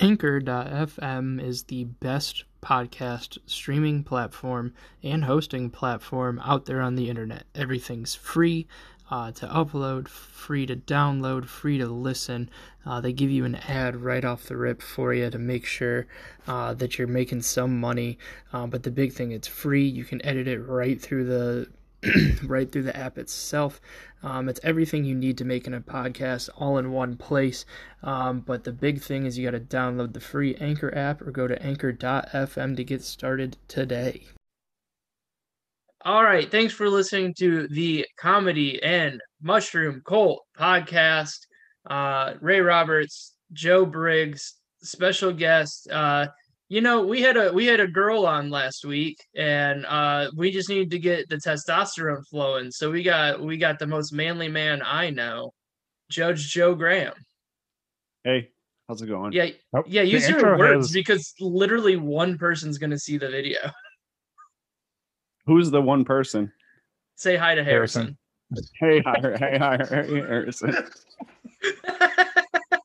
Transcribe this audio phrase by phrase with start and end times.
[0.00, 7.42] Anchor.fm is the best podcast streaming platform and hosting platform out there on the internet.
[7.52, 8.68] Everything's free
[9.10, 12.48] uh, to upload, free to download, free to listen.
[12.86, 16.06] Uh, they give you an ad right off the rip for you to make sure
[16.46, 18.18] uh, that you're making some money.
[18.52, 19.86] Uh, but the big thing, it's free.
[19.86, 21.68] You can edit it right through the
[22.44, 23.80] right through the app itself.
[24.22, 27.64] Um, it's everything you need to make in a podcast all in one place.
[28.02, 31.30] Um, but the big thing is you got to download the free Anchor app or
[31.30, 34.22] go to anchor.fm to get started today.
[36.04, 36.48] All right.
[36.50, 41.38] Thanks for listening to the Comedy and Mushroom Cult podcast.
[41.90, 45.88] Uh, Ray Roberts, Joe Briggs, special guest.
[45.90, 46.28] Uh,
[46.68, 50.50] you know, we had a we had a girl on last week, and uh, we
[50.50, 52.70] just needed to get the testosterone flowing.
[52.70, 55.52] So we got we got the most manly man I know,
[56.10, 57.14] Judge Joe Graham.
[58.24, 58.50] Hey,
[58.86, 59.32] how's it going?
[59.32, 60.02] Yeah, Oh, yeah.
[60.02, 63.60] Use your words has- because literally one person's gonna see the video.
[65.46, 66.52] Who's the one person?
[67.16, 68.18] Say hi to Harrison.
[68.50, 68.70] Harrison.
[68.80, 70.74] Hey, hi, hey, hi, Harrison.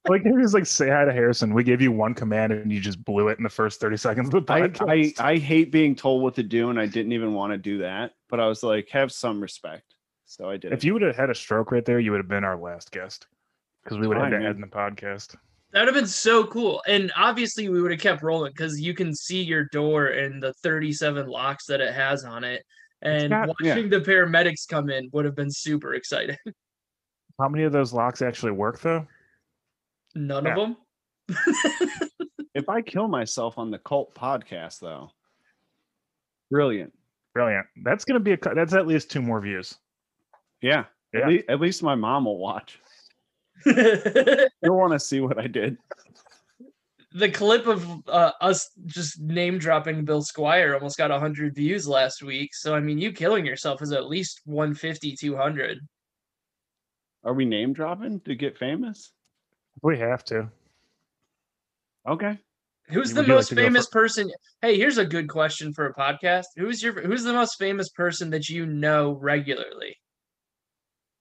[0.08, 1.54] Like he was like, say hi to Harrison.
[1.54, 4.34] We gave you one command and you just blew it in the first 30 seconds
[4.34, 5.20] of the I, podcast.
[5.20, 7.78] I I hate being told what to do, and I didn't even want to do
[7.80, 8.12] that.
[8.30, 10.74] But I was like, have some respect, so I did.
[10.74, 10.84] if it.
[10.84, 13.28] you would have had a stroke right there, you would have been our last guest.
[13.84, 14.50] Because we would have Fine, had to man.
[14.50, 15.36] add in the podcast.
[15.72, 16.82] That would have been so cool.
[16.88, 20.54] And obviously, we would have kept rolling because you can see your door and the
[20.64, 22.64] 37 locks that it has on it.
[23.02, 26.38] And got- watching the paramedics come in would have been super exciting.
[27.40, 29.06] How many of those locks actually work though?
[30.16, 30.52] None Yeah.
[30.52, 30.78] of them.
[32.54, 35.10] if I kill myself on the cult podcast, though,
[36.52, 36.94] brilliant.
[37.34, 37.66] Brilliant.
[37.84, 38.38] That's gonna be a.
[38.38, 39.76] That's at least two more views.
[40.62, 41.22] Yeah, Yeah.
[41.22, 42.80] At, least, at least my mom will watch.
[43.66, 45.78] You'll want to see what I did.
[47.16, 52.24] The clip of uh, us just name dropping Bill Squire almost got 100 views last
[52.24, 52.56] week.
[52.56, 55.80] So, I mean, you killing yourself is at least 150, 200.
[57.24, 59.12] Are we name dropping to get famous?
[59.82, 60.50] We have to.
[62.08, 62.38] Okay.
[62.90, 64.32] Who's the you like most famous fir- person?
[64.62, 66.46] Hey, here's a good question for a podcast.
[66.58, 69.98] Who's your who's the most famous person that you know regularly?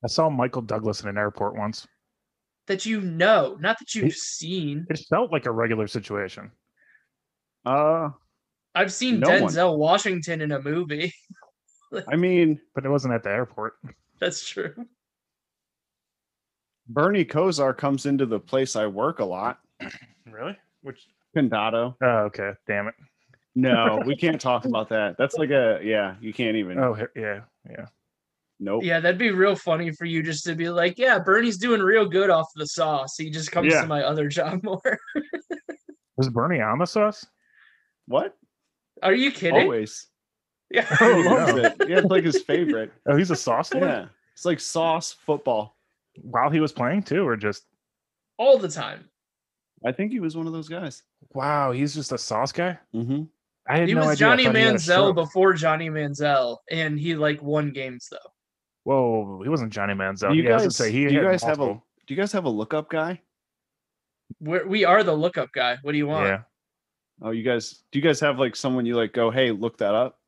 [0.05, 1.87] I saw Michael Douglas in an airport once.
[2.67, 4.87] That you know, not that you've He- seen.
[4.91, 6.51] It felt like a regular situation.
[7.65, 8.11] Uh,
[8.75, 9.53] I've seen no one.
[9.53, 11.13] Denzel Washington in a movie.
[12.09, 13.75] I mean, But it wasn't at the airport.
[14.19, 14.75] That's true.
[16.89, 19.59] Bernie Kosar comes into the place I work a lot.
[20.31, 20.57] Really?
[20.83, 21.07] Which
[21.37, 21.95] Condado.
[22.03, 22.53] oh okay.
[22.67, 22.95] Damn it.
[23.55, 25.17] No, we can't talk about that.
[25.19, 26.17] That's like a yeah.
[26.21, 26.79] You can't even.
[26.79, 27.87] Oh yeah, yeah.
[28.61, 28.85] Nope.
[28.85, 32.07] Yeah, that'd be real funny for you just to be like, yeah, Bernie's doing real
[32.07, 33.17] good off the sauce.
[33.19, 33.83] He just comes Yeah.
[33.83, 34.99] to my other job more.
[36.17, 37.27] Was Bernie on the sauce?
[38.07, 38.37] What?
[39.03, 39.63] Are you kidding?
[39.63, 40.07] Always.
[40.71, 40.87] Yeah.
[41.01, 41.63] Oh, loves no.
[41.65, 41.77] it.
[41.89, 42.93] Yeah, it's like his favorite.
[43.07, 43.87] Oh, he's a sauce lord?
[43.87, 44.07] Yeah.
[44.35, 45.77] It's like sauce football.
[46.21, 47.65] While he was playing too, or just
[48.39, 49.09] All the time.
[49.85, 51.03] I think he was one of those guys.
[51.35, 52.79] wow, he's just a sauce guy.
[52.95, 53.23] Mm-hmm.
[53.69, 54.17] I had He no was idea.
[54.19, 58.31] Johnny thought he had a Manziel before Johnny Manziel, and he like won games though.
[58.85, 60.31] Whoa, he wasn't Johnny Manziel.
[60.31, 62.33] Do you yeah, guys, say he do you had guys have a do you guys
[62.33, 63.21] have a lookup guy?
[64.41, 65.79] We're, we are the lookup guy.
[65.83, 66.27] What do you want?
[66.27, 66.43] Yeah.
[67.21, 69.95] Oh, you guys do you guys have like someone you like go, hey, look that
[69.95, 70.19] up?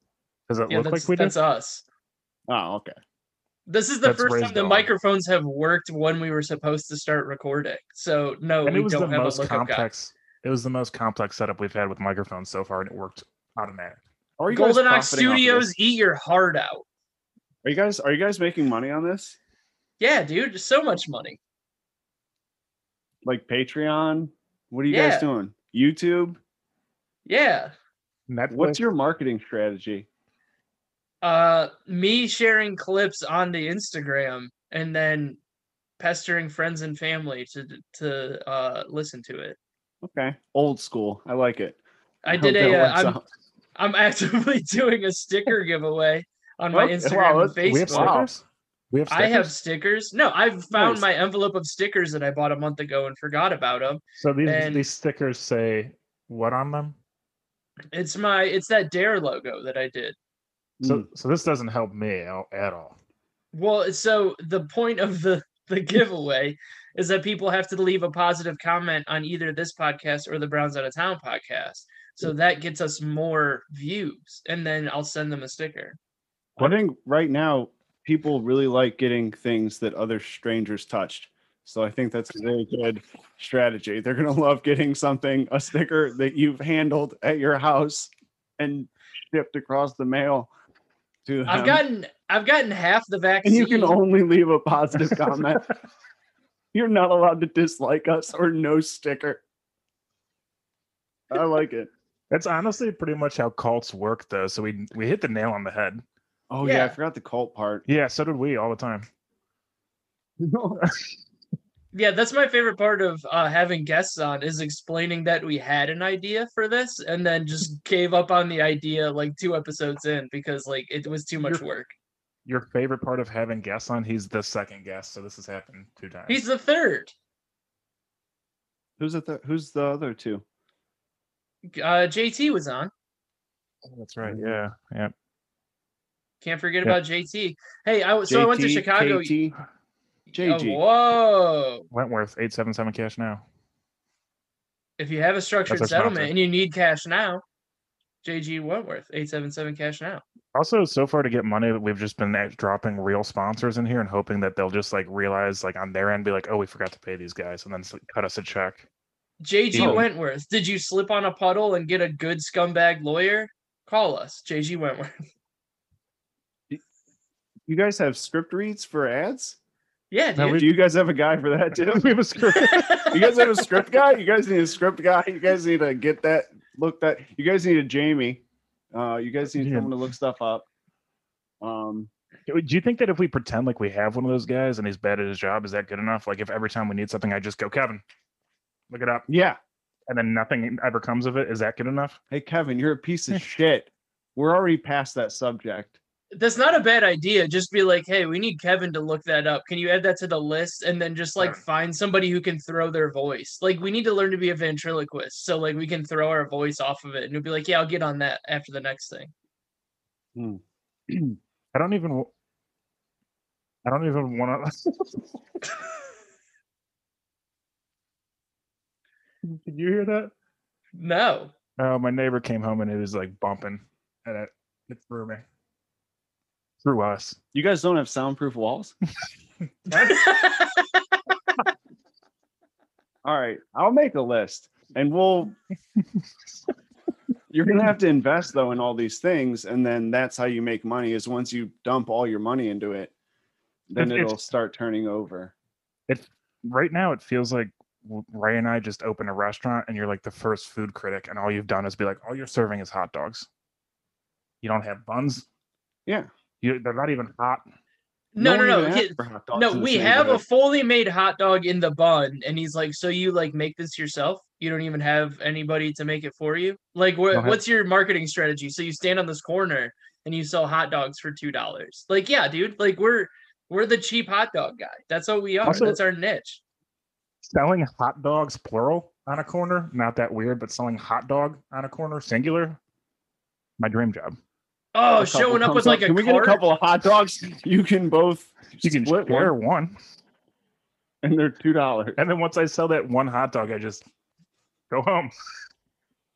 [0.49, 1.25] Does it Yeah, look like we do?
[1.25, 1.83] that's us.
[2.49, 2.93] Oh, okay.
[3.66, 4.69] This is the That's first time the dog.
[4.69, 7.76] microphones have worked when we were supposed to start recording.
[7.94, 9.75] So no, and we it was the don't have most a lookup guy.
[9.75, 10.12] complex.
[10.44, 13.25] It was the most complex setup we've had with microphones so far, and it worked
[13.58, 13.97] automatic.
[14.38, 16.84] Are you Golden Ox profiting of Studios, eat your heart out.
[17.64, 19.34] Are you guys are you guys making money on this?
[19.98, 21.41] Yeah, dude, so much money.
[23.25, 24.28] Like Patreon?
[24.69, 25.10] What are you Yeah.
[25.10, 25.54] guys doing?
[25.75, 26.36] YouTube?
[27.25, 27.70] Yeah.
[28.31, 28.52] Netflix.
[28.52, 30.08] What's your marketing strategy?
[31.25, 35.39] Uh me sharing clips on the Instagram and then
[35.99, 39.57] pestering friends and family to to uh listen to it.
[40.05, 40.37] Okay.
[40.53, 41.23] Old school.
[41.26, 41.76] I like it.
[42.26, 43.19] I hope did a uh, I'm.
[43.76, 46.25] I'm actively doing a sticker giveaway
[46.59, 48.44] on my Okay, Instagram wow, and that's- we have stickers?
[48.93, 50.12] We have I have stickers.
[50.12, 51.00] No, I've found Nice.
[51.00, 53.99] my envelope of stickers that I bought a month ago and forgot about them.
[54.20, 55.91] so these and- these stickers say
[56.29, 56.94] what on them?
[57.93, 60.15] It's my it's that Dare logo that I did.
[60.84, 61.06] So Mm.
[61.14, 62.98] so this doesn't help me at at all.
[63.52, 66.58] Well, so the point of the the giveaway
[66.96, 70.46] is that people have to leave a positive comment on either this podcast or the
[70.46, 71.84] Browns Out of Town podcast.
[72.16, 75.96] So that gets us more views, and then I'll send them a sticker.
[76.60, 77.70] I think right now
[78.04, 81.28] people really like getting things that other strangers touched.
[81.64, 83.02] So I think that's a very good
[83.38, 84.00] strategy.
[84.00, 88.10] They're gonna love getting something, a sticker that you've handled at your house
[88.60, 88.86] and
[89.32, 90.50] shipped across the mail
[91.26, 91.49] to them.
[91.49, 93.53] I've gotten I've gotten half the vaccine.
[93.53, 95.62] and you can only leave a positive comment.
[96.73, 99.43] You're not allowed to dislike us or no sticker.
[101.31, 101.88] I like it.
[102.31, 104.47] That's honestly pretty much how cults work, though.
[104.47, 106.00] So we we hit the nail on the head.
[106.50, 107.85] Oh yeah, I forgot the cult part.
[107.87, 109.03] Yeah, so did we all the time.
[111.96, 115.91] Yeah, that's my favorite part of uh, having guests on is explaining that we had
[115.91, 120.05] an idea for this and then just gave up on the idea like two episodes
[120.05, 121.87] in because like it was too much You're- work.
[122.46, 124.05] Your favorite part of having guests on?
[124.05, 126.26] He's the second guest, so this has happened two times.
[126.29, 127.11] He's the third.
[128.99, 130.44] who's the th- who's the other two?
[131.82, 132.91] Uh, JT was on.
[133.87, 134.35] Oh, That's right.
[134.38, 135.08] Yeah, yeah.
[136.43, 136.91] Can't forget Yeah.
[136.93, 137.56] about JT.
[137.87, 139.20] Hey, I was so I went to Chicago.
[139.23, 139.55] KT,
[140.36, 140.76] Oh, JG.
[140.76, 141.86] whoa!
[141.90, 143.42] Wentworth eight seven seven cash now.
[144.98, 146.31] If you have a structured settlement sponsor.
[146.31, 147.40] and you need cash now,
[148.26, 150.20] JG Wentworth eight seven seven cash now.
[150.56, 154.08] Also, so far to get money, we've just been dropping real sponsors in here and
[154.08, 156.92] hoping that they'll just like realize, like on their end, be like, "Oh, we forgot
[156.92, 157.82] to pay these guys," and then
[158.12, 158.86] cut us a check.
[159.42, 159.94] JG Oh.
[159.94, 163.48] Wentworth, did you slip on a puddle and get a good scumbag lawyer?
[163.88, 165.12] Call us, JG Wentworth.
[167.66, 169.56] You guys have script reads for ads?
[170.14, 170.61] Yeah, No, dude.
[170.61, 171.93] Do you guys have a guy for that too?
[172.05, 172.56] we have a script.
[173.14, 174.12] You guys have a script guy?
[174.12, 175.25] You guys need a script guy?
[175.26, 176.44] You guys need to get that
[176.78, 178.43] look that you guys need a Jamie.
[178.96, 179.75] Uh you guys need Yeah.
[179.76, 180.66] someone to look stuff up.
[181.61, 182.08] Um
[182.46, 184.87] Do you think that if we pretend like we have one of those guys and
[184.87, 186.26] he's bad at his job, is that good enough?
[186.28, 188.00] Like if every time we need something, I just go, Kevin,
[188.93, 189.56] look it up, yeah.
[190.08, 192.20] and then nothing ever comes of it, is that good enough?
[192.31, 193.90] Hey Kevin, you're a piece of shit.
[194.37, 195.99] We're already past that subject.
[196.36, 197.46] That's not a bad idea.
[197.48, 199.64] Just be like, hey, we need Kevin to look that up.
[199.66, 200.82] Can you add that to the list?
[200.82, 201.58] And then just like Right.
[201.58, 203.58] find somebody who can throw their voice.
[203.62, 205.44] Like we need to learn to be a ventriloquist.
[205.44, 207.81] So like we can throw our voice off of it and you'll be like, yeah,
[207.81, 209.32] I'll get on that after the next thing.
[210.34, 210.56] Hmm.
[211.75, 212.25] I don't even.
[213.86, 214.92] I don't even want to.
[219.66, 220.31] Did you hear that?
[220.94, 221.50] No.
[221.78, 223.81] Oh, my neighbor came home and it was like bumping,
[224.26, 224.48] and it
[224.88, 225.34] it threw me.
[226.84, 227.34] Through us.
[227.52, 228.94] You guys don't have soundproof walls?
[233.25, 235.50] All right, I'll make a list and we'll
[237.50, 240.44] You're going to have to invest though in all these things and then that's how
[240.44, 243.12] you make money is once you dump all your money into it
[243.88, 245.54] then If- if- it'll start turning over.
[246.08, 246.28] It
[246.69, 247.69] right now, it feels like
[248.32, 251.38] Ray and I just open a restaurant, and you're like the first food critic, and
[251.38, 253.46] all you've done is be like, all you're serving is hot dogs.
[254.60, 255.46] You don't have buns.
[256.04, 256.25] Yeah.
[256.64, 257.61] You, they're not even hot.
[258.34, 258.81] no, no, one no.
[258.81, 261.78] even he- asked for hot dogs no, we have a fully made hot dog in
[261.78, 264.40] the bun, and he's like, "So you like make this yourself?
[264.61, 266.76] You don't even have anybody to make it for you?
[266.94, 268.70] Like, Don't what's your marketing strategy?
[268.70, 269.93] So you stand on this corner
[270.25, 272.06] and you sell hot dogs for two dollars?
[272.08, 272.81] Like, yeah, dude.
[272.81, 273.26] Like, we're
[273.69, 274.87] we're the cheap hot dog guy.
[275.10, 275.67] That's what we are.
[275.67, 276.62] Also- That's our niche.
[277.43, 281.84] Selling hot dogs, plural, on a corner, not that weird, but selling hot dog on
[281.84, 282.81] a corner, singular,
[283.78, 284.34] my dream job.
[284.94, 287.43] Oh, showing up with comes like a Can we get a couple of hot dogs?
[287.64, 288.50] You can both
[288.81, 289.96] You can split share one one.
[291.23, 292.14] and they're two dollars.
[292.19, 294.05] And then once I sell that one hot dog, I just
[294.93, 295.31] go home.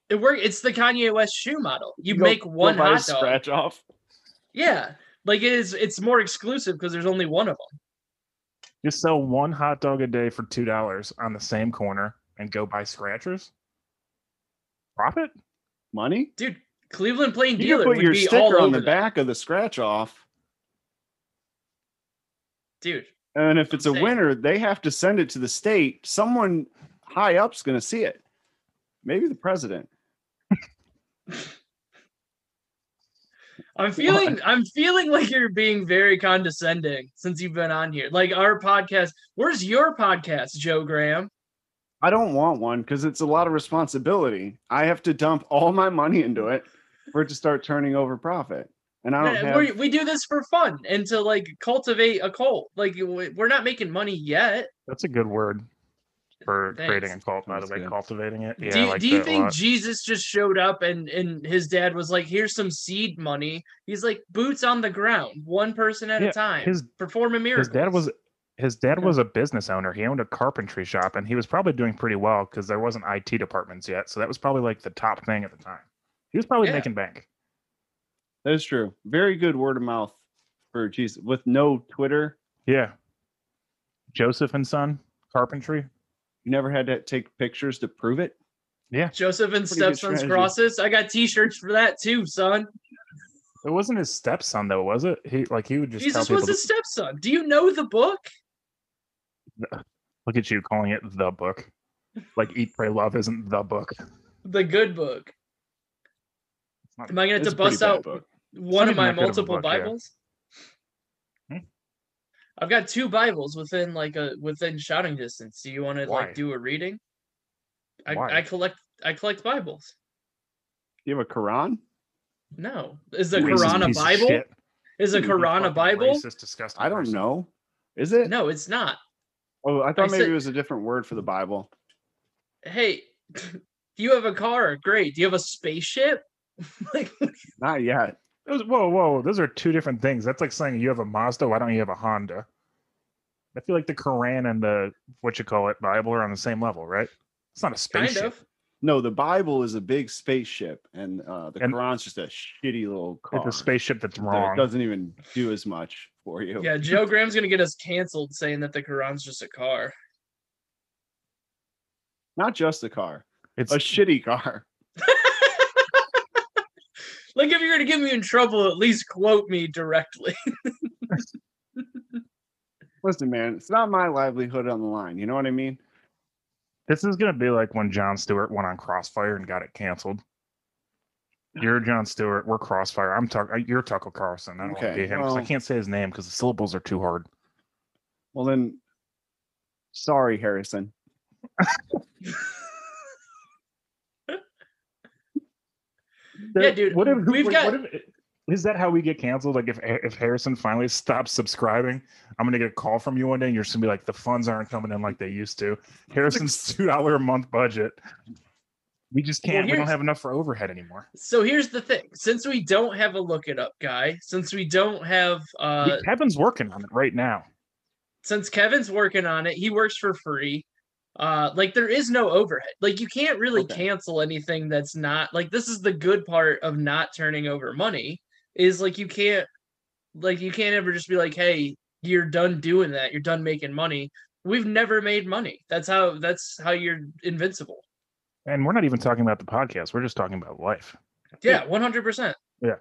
[0.08, 0.38] It work.
[0.42, 1.94] It's the Kanye West shoe model.
[1.98, 3.16] You Go- make go one buy a hot dog.
[3.18, 3.82] scratch off.
[4.54, 4.92] Yeah,
[5.24, 5.74] like it is.
[5.74, 7.78] It's more exclusive because there's only one of them.
[8.84, 12.50] Just sell one hot dog a day for two dollars on the same corner and
[12.50, 13.52] go buy scratchers.
[14.96, 15.30] Profit?
[15.92, 16.30] Money?
[16.36, 16.56] Dude,
[16.90, 19.34] Cleveland Plain You Dealer can put would your be sticker on the back of the
[19.34, 20.26] scratch off.
[22.80, 23.06] dude.
[23.34, 24.02] And if it's a saying.
[24.02, 26.04] winner, they have to send it to the state.
[26.06, 26.66] Someone
[27.04, 28.22] high up's going to see it.
[29.04, 29.88] Maybe the president.
[33.76, 38.08] I'm feeling I'm feeling like you're being very condescending since you've been on here.
[38.10, 39.12] Like our podcast.
[39.36, 41.30] Where's your podcast, Joe Graham?
[42.02, 44.58] I don't want one because it's a lot of responsibility.
[44.68, 46.64] I have to dump all my money into it
[47.12, 48.68] for it to start turning over profit.
[49.04, 49.56] And I don't have.
[49.56, 52.70] we we do this for fun and to like cultivate a cult.
[52.76, 54.68] Like we- we're not making money yet.
[54.86, 55.62] That's a good word
[56.44, 57.88] for creating a cult, by the way, good.
[57.88, 58.56] cultivating it.
[58.58, 59.52] Yeah, do, you- like do you think.
[59.52, 64.02] Jesus just showed up and and his dad was like, "Here's some seed money." He's
[64.04, 67.60] like, "Boots on the ground, one person at Yeah, a time, his perform a miracle."
[67.60, 68.10] his dad was
[68.56, 69.04] his dad Yeah.
[69.06, 69.92] was a business owner.
[69.92, 73.04] He owned a carpentry shop, and he was probably doing pretty well because there wasn't
[73.08, 74.08] IT departments yet.
[74.10, 75.78] So that was probably like the top thing at the time.
[76.32, 76.74] He was probably Yeah.
[76.74, 77.26] making bank.
[78.44, 78.94] that is true.
[79.04, 80.12] Very good word of mouth
[80.72, 82.38] for Jesus with no Twitter.
[82.66, 82.92] Yeah.
[84.14, 84.98] Joseph and Son,
[85.32, 85.84] carpentry.
[86.44, 88.36] You never had to take pictures to prove it.
[88.90, 89.08] Yeah.
[89.08, 90.78] Joseph and Pretty stepson's crosses.
[90.78, 92.66] I got T-shirts for that too, son.
[93.66, 95.18] It wasn't his stepson though, was it?
[95.26, 96.36] He like he would just tell Jesus people.
[96.36, 97.16] was to- his stepson.
[97.16, 98.20] Do you know the book?
[100.26, 101.70] Look at you calling it the book.
[102.36, 103.90] Like Eat, Pray, Love isn't the book.
[104.44, 105.32] The good book.
[106.98, 108.24] It's not- Am I going to It's a bust out book.
[108.54, 109.78] one of my that of a multiple book, yeah.
[109.78, 110.10] Bibles?
[111.50, 111.58] Hmm?
[112.58, 115.62] I've got two Bibles within like a within shouting distance.
[115.62, 116.26] Do you want to Why?
[116.26, 116.98] like do a reading?
[118.06, 118.38] I, Why?
[118.38, 119.94] I collect I collect Bibles.
[121.04, 121.78] Do you have a Quran?
[122.56, 124.42] No, is the Racist Quran a Bible?
[124.98, 126.06] Is a You Quran a fucking Bible?
[126.14, 127.14] Racist, disgusting I don't person.
[127.14, 127.48] know.
[127.96, 128.28] Is it?
[128.28, 128.96] No, it's not.
[129.64, 131.70] Oh, I thought I maybe said- it was a different word for the Bible.
[132.64, 133.02] Hey,
[133.96, 134.76] you have a car.
[134.76, 135.14] Great.
[135.14, 136.22] Do you have a spaceship?
[136.94, 137.10] like,
[137.60, 138.16] Not yet.
[138.46, 140.24] Those, whoa, whoa, those are two different things.
[140.24, 141.46] That's like saying you have a Mazda.
[141.46, 142.46] Why don't you have a Honda?
[143.56, 146.36] I feel like the Quran and the what you call it Bible are on the
[146.36, 147.08] same level, right?
[147.54, 148.24] It's not a kind spaceship.
[148.26, 148.44] of.
[148.80, 152.86] No, the Bible is a big spaceship, and uh, the And- Quran's just a shitty
[152.86, 153.40] little car.
[153.46, 154.56] It's a spaceship that's that wrong.
[154.56, 156.60] doesn't even do as much for you.
[156.62, 159.92] Yeah, Joe Graham's gonna get us canceled saying that the Quran's just a car.
[162.36, 163.24] Not just a car,
[163.56, 164.64] It's a shitty car.
[167.38, 170.34] Like if you're gonna get me in trouble, at least quote me directly.
[173.04, 175.16] Listen, man, it's not my livelihood on the line.
[175.18, 175.78] You know what I mean?
[176.88, 180.20] this is gonna be like when Jon Stewart went on Crossfire and got it canceled.
[181.54, 182.44] You're Jon Stewart.
[182.46, 183.14] We're Crossfire.
[183.14, 183.54] I'm talking.
[183.54, 184.58] Uh, you're Tucker Carlson.
[184.58, 186.24] I don't want to Okay, be him 'cause I well- can't say his name because
[186.26, 187.26] the syllables are too hard.
[188.34, 188.78] Well, then,
[189.92, 190.92] sorry, Harrison.
[196.56, 198.02] Yeah, dude, What if we've what- got- what if-
[198.48, 199.56] is that how we get canceled?
[199.56, 202.00] Like if if Harrison finally stops subscribing,
[202.38, 204.06] I'm gonna get a call from you one day, and you're just gonna be like,
[204.06, 205.76] the funds aren't coming in like they used to.
[206.10, 207.92] Harrison's two dollar a month budget.
[209.12, 209.70] We just can't.
[209.70, 211.08] we don't have enough for overhead anymore.
[211.14, 214.64] so here's the thing: since we don't have a look it up guy, since we
[214.66, 217.44] don't have uh Kevin's working on it right now.
[218.22, 220.64] since Kevin's working on it, he works for free.
[221.18, 222.70] Uh, like there is no overhead.
[222.80, 223.74] Like you can't really Okay.
[223.86, 228.20] cancel anything that's not like this is the good part of not turning over money
[228.54, 229.46] is like you can't
[230.14, 233.12] like you can't ever just be like, hey, you're done doing that.
[233.12, 234.10] You're done making money.
[234.44, 235.60] We've never made money.
[235.68, 237.80] That's how that's how you're invincible.
[238.46, 239.92] And we're not even talking about the podcast.
[239.92, 240.96] We're just talking about life.
[241.42, 242.36] Yeah, one hundred percent.
[242.62, 242.76] Yeah.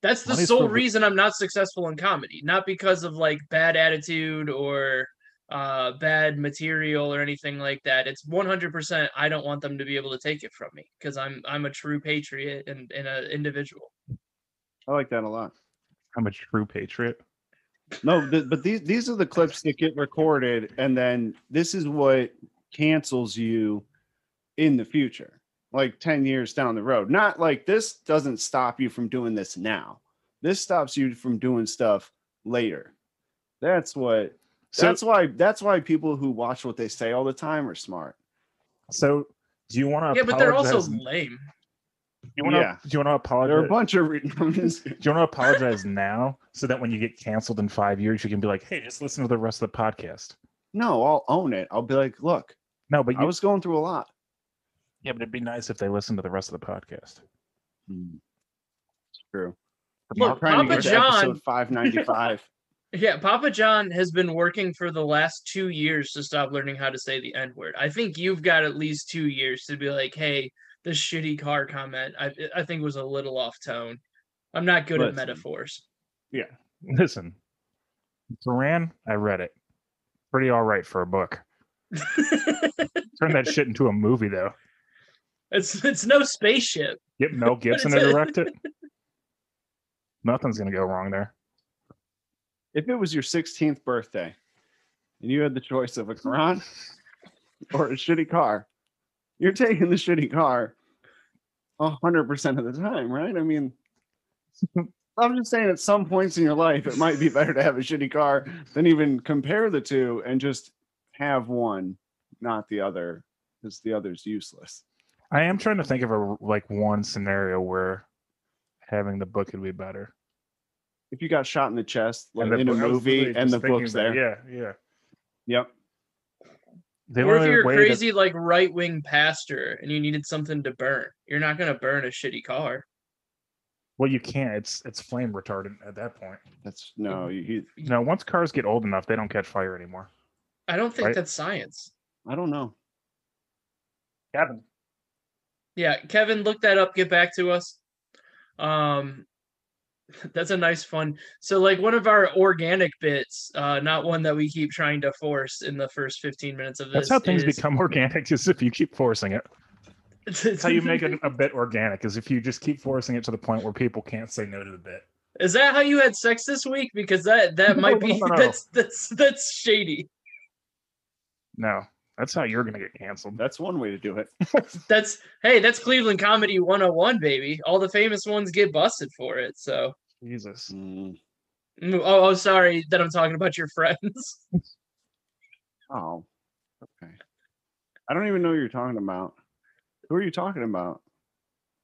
[0.00, 3.38] That's the Money's sole for reason I'm not successful in comedy, not because of like
[3.50, 5.06] bad attitude or
[5.50, 8.06] uh bad material or anything like that.
[8.06, 11.16] It's 100% I don't want them to be able to take it from me because
[11.16, 13.92] I'm I'm a true patriot and, and an individual.
[14.86, 15.52] I like that a lot.
[16.16, 17.20] I'm a true patriot.
[18.02, 21.88] No, th- but these these are the clips that get recorded, and then this is
[21.88, 22.32] what
[22.72, 23.84] cancels you
[24.56, 25.40] in the future,
[25.72, 27.10] like ten years down the road.
[27.10, 30.00] Not like this doesn't stop you from doing this now.
[30.42, 32.12] This stops you from doing stuff
[32.44, 32.92] later.
[33.60, 34.34] That's what.
[34.72, 35.26] So, that's why.
[35.26, 38.16] That's why people who watch what they say all the time are smart.
[38.90, 39.26] so
[39.70, 40.18] do you want to?
[40.20, 41.38] Yeah, but they're also Do lame.
[42.36, 42.60] you want to?
[42.60, 42.76] Yeah.
[42.82, 43.48] Do you want to apologize?
[43.50, 44.08] There are a bunch of.
[44.08, 48.00] Re- Do you want to apologize now so that when you get canceled in five
[48.00, 50.34] years, you can be like, "Hey, just listen to the rest of the podcast."
[50.74, 51.66] no, I'll own it.
[51.70, 52.54] I'll be like, look,
[52.90, 54.06] No, but you, I was going through a lot.
[55.02, 57.20] yeah, but it'd be nice if they listened to the rest of the podcast.
[57.88, 58.16] Hmm.
[59.10, 59.54] It's true.
[60.16, 62.46] Look, I'm trying to Papa John- 595.
[62.92, 66.88] Yeah, Papa John has been working for the last two years to stop learning how
[66.88, 67.74] to say the N word.
[67.78, 70.50] I think you've got at least two years to be like, hey,
[70.84, 73.98] this shitty car comment, I I think was a little off tone.
[74.54, 75.82] I'm not good at metaphors.
[76.32, 76.44] Yeah,
[76.82, 76.98] Listen.
[76.98, 77.34] Listen,
[78.44, 79.50] Duran, I read it.
[80.30, 81.40] Pretty all right for a book.
[83.20, 84.52] Turn that shit into a movie, though.
[85.50, 86.98] it's it's no spaceship.
[87.20, 88.48] Get Mel Gibson to direct it.
[90.24, 91.34] Nothing's gonna go wrong there.
[92.78, 94.32] If it was your 16th birthday
[95.20, 96.62] and you had the choice of a Quran
[97.74, 98.68] or a shitty car,
[99.40, 100.74] you're taking the shitty car
[101.80, 103.36] hundred percent of the time, right?
[103.36, 103.72] I mean,
[105.18, 107.76] I'm just saying at some points in your life, it might be better to have
[107.76, 110.72] a shitty car than even compare the two and just
[111.12, 111.96] have one,
[112.40, 113.24] not the other,
[113.60, 114.84] because the other's useless.
[115.32, 118.06] I am trying to think of a like one scenario where
[118.80, 120.14] having the book would be better.
[121.10, 123.32] If you got shot in the chest like, the in a book- I was movie
[123.34, 124.72] and the thinking book's that- there, Yeah, yeah.
[125.46, 125.72] yep.
[127.10, 130.26] The or if you're a way that- crazy like right wing pastor and you needed
[130.26, 132.86] something to burn, you're not gonna burn a shitty car.
[133.96, 134.54] well, you can't.
[134.54, 136.38] It's it's flame retardant at that point.
[136.62, 139.74] That's no, you, you You know, once cars get old enough, they don't catch fire
[139.74, 140.08] anymore.
[140.68, 141.14] I don't think Right.
[141.16, 141.90] that's science.
[142.26, 142.76] I don't know.
[144.34, 144.62] Kevin.
[145.76, 146.94] Yeah, Kevin, look that up.
[146.94, 147.80] Get back to us.
[148.58, 149.26] Um,
[150.34, 151.18] that's a nice fun.
[151.40, 155.12] So, like one of our organic bits, uh, not one that we keep trying to
[155.14, 157.08] force in the first fifteen minutes of this.
[157.08, 159.42] That's how things is- become organic, is if you keep forcing it.
[160.26, 163.24] That's how you make it a bit organic, is if you just keep forcing it
[163.24, 165.00] to the point where people can't say no to the bit.
[165.40, 166.90] Is that how you had sex this week?
[166.94, 168.36] Because that that No, might be no, no.
[168.36, 170.08] that's that's that's shady.
[171.56, 171.82] No,
[172.18, 173.38] that's how you're gonna get canceled.
[173.38, 174.28] That's one way to do it.
[174.88, 177.60] That's hey, that's Cleveland comedy 101, baby.
[177.64, 179.56] All the famous ones get busted for it.
[179.56, 180.68] So, Jesus.
[180.74, 181.16] Mm.
[181.80, 184.40] Mm, oh, oh sorry that I'm talking about your friends.
[185.90, 186.24] Oh,
[186.82, 187.12] okay.
[188.10, 189.34] I don't even know what you're talking about.
[190.08, 191.00] Who are you talking about?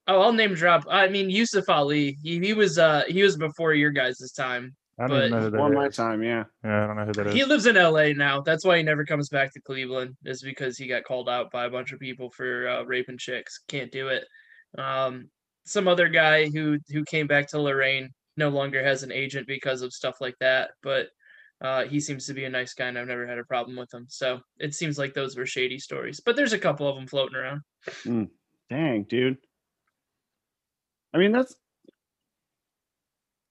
[0.08, 0.84] Oh, I'll name drop.
[0.90, 2.18] I mean, Yusuf Ali.
[2.22, 4.74] He, he was uh he was before your guys' time.
[4.98, 5.96] I don't even But- know who that One my is.
[5.96, 6.44] time, yeah.
[6.62, 7.34] Yeah, I don't know who that is.
[7.34, 8.40] He lives in LA now.
[8.40, 10.16] That's why he never comes back to Cleveland.
[10.24, 13.60] Is because he got called out by a bunch of people for uh, raping chicks.
[13.68, 14.24] Can't do it.
[14.78, 15.30] Um,
[15.64, 19.82] some other guy who who came back to Lorain no longer has an agent because
[19.82, 20.70] of stuff like that.
[20.82, 21.08] But
[21.60, 23.92] uh, he seems to be a nice guy, and I've never had a problem with
[23.92, 24.06] him.
[24.08, 26.20] So it seems like those were shady stories.
[26.24, 27.62] But there's a couple of them floating around.
[28.70, 29.38] Dang, dude.
[31.12, 31.54] I mean, that's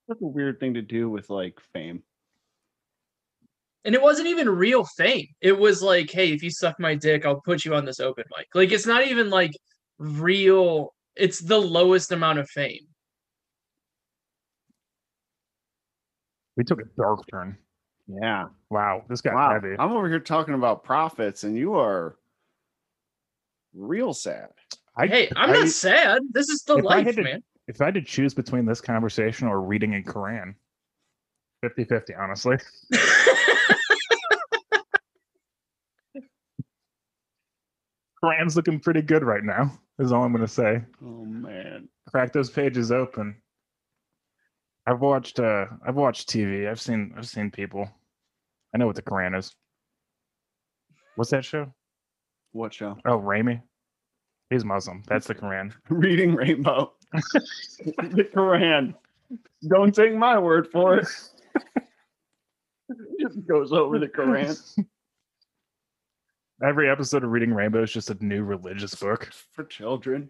[0.08, 2.04] that's a weird thing to do with like fame.
[3.86, 5.28] And it wasn't even real fame.
[5.42, 8.24] It was like, hey, if you suck my dick, I'll put you on this open
[8.38, 8.48] mic.
[8.56, 9.52] Like it's not even like
[9.98, 10.94] real.
[11.16, 12.88] It's the lowest amount of fame.
[16.56, 17.58] We took a dark turn.
[18.08, 18.46] Yeah.
[18.70, 19.54] Wow, this got Wow.
[19.54, 19.76] heavy.
[19.78, 22.18] I'm over here talking about profits, and you are
[23.74, 24.50] real sad.
[24.96, 26.22] I, hey, I'm I- not sad.
[26.32, 27.44] This is the life, to- man.
[27.68, 30.56] If I had to choose between this conversation or reading a Quran,
[31.62, 32.58] 50 50, honestly.
[38.24, 40.82] Quran's looking pretty good right now, is all I'm going to say.
[41.02, 41.90] Oh man.
[42.10, 43.36] Crack those pages open.
[44.86, 46.70] I've watched uh I've watched TV.
[46.70, 47.90] I've seen I've seen people.
[48.74, 49.56] I know what the Quran is.
[51.16, 51.74] What's that show?
[52.52, 52.98] What show?
[53.06, 53.62] Oh, Ramy.
[54.54, 55.02] He's Muslim.
[55.08, 55.74] That's the Quran.
[55.90, 56.94] Reading Rainbow.
[57.12, 58.94] the Quran.
[59.68, 61.08] Don't take my word for it.
[63.20, 64.56] Just goes over the Quran
[66.64, 69.32] Every episode of Reading Rainbow is just a new religious book.
[69.54, 70.30] for children.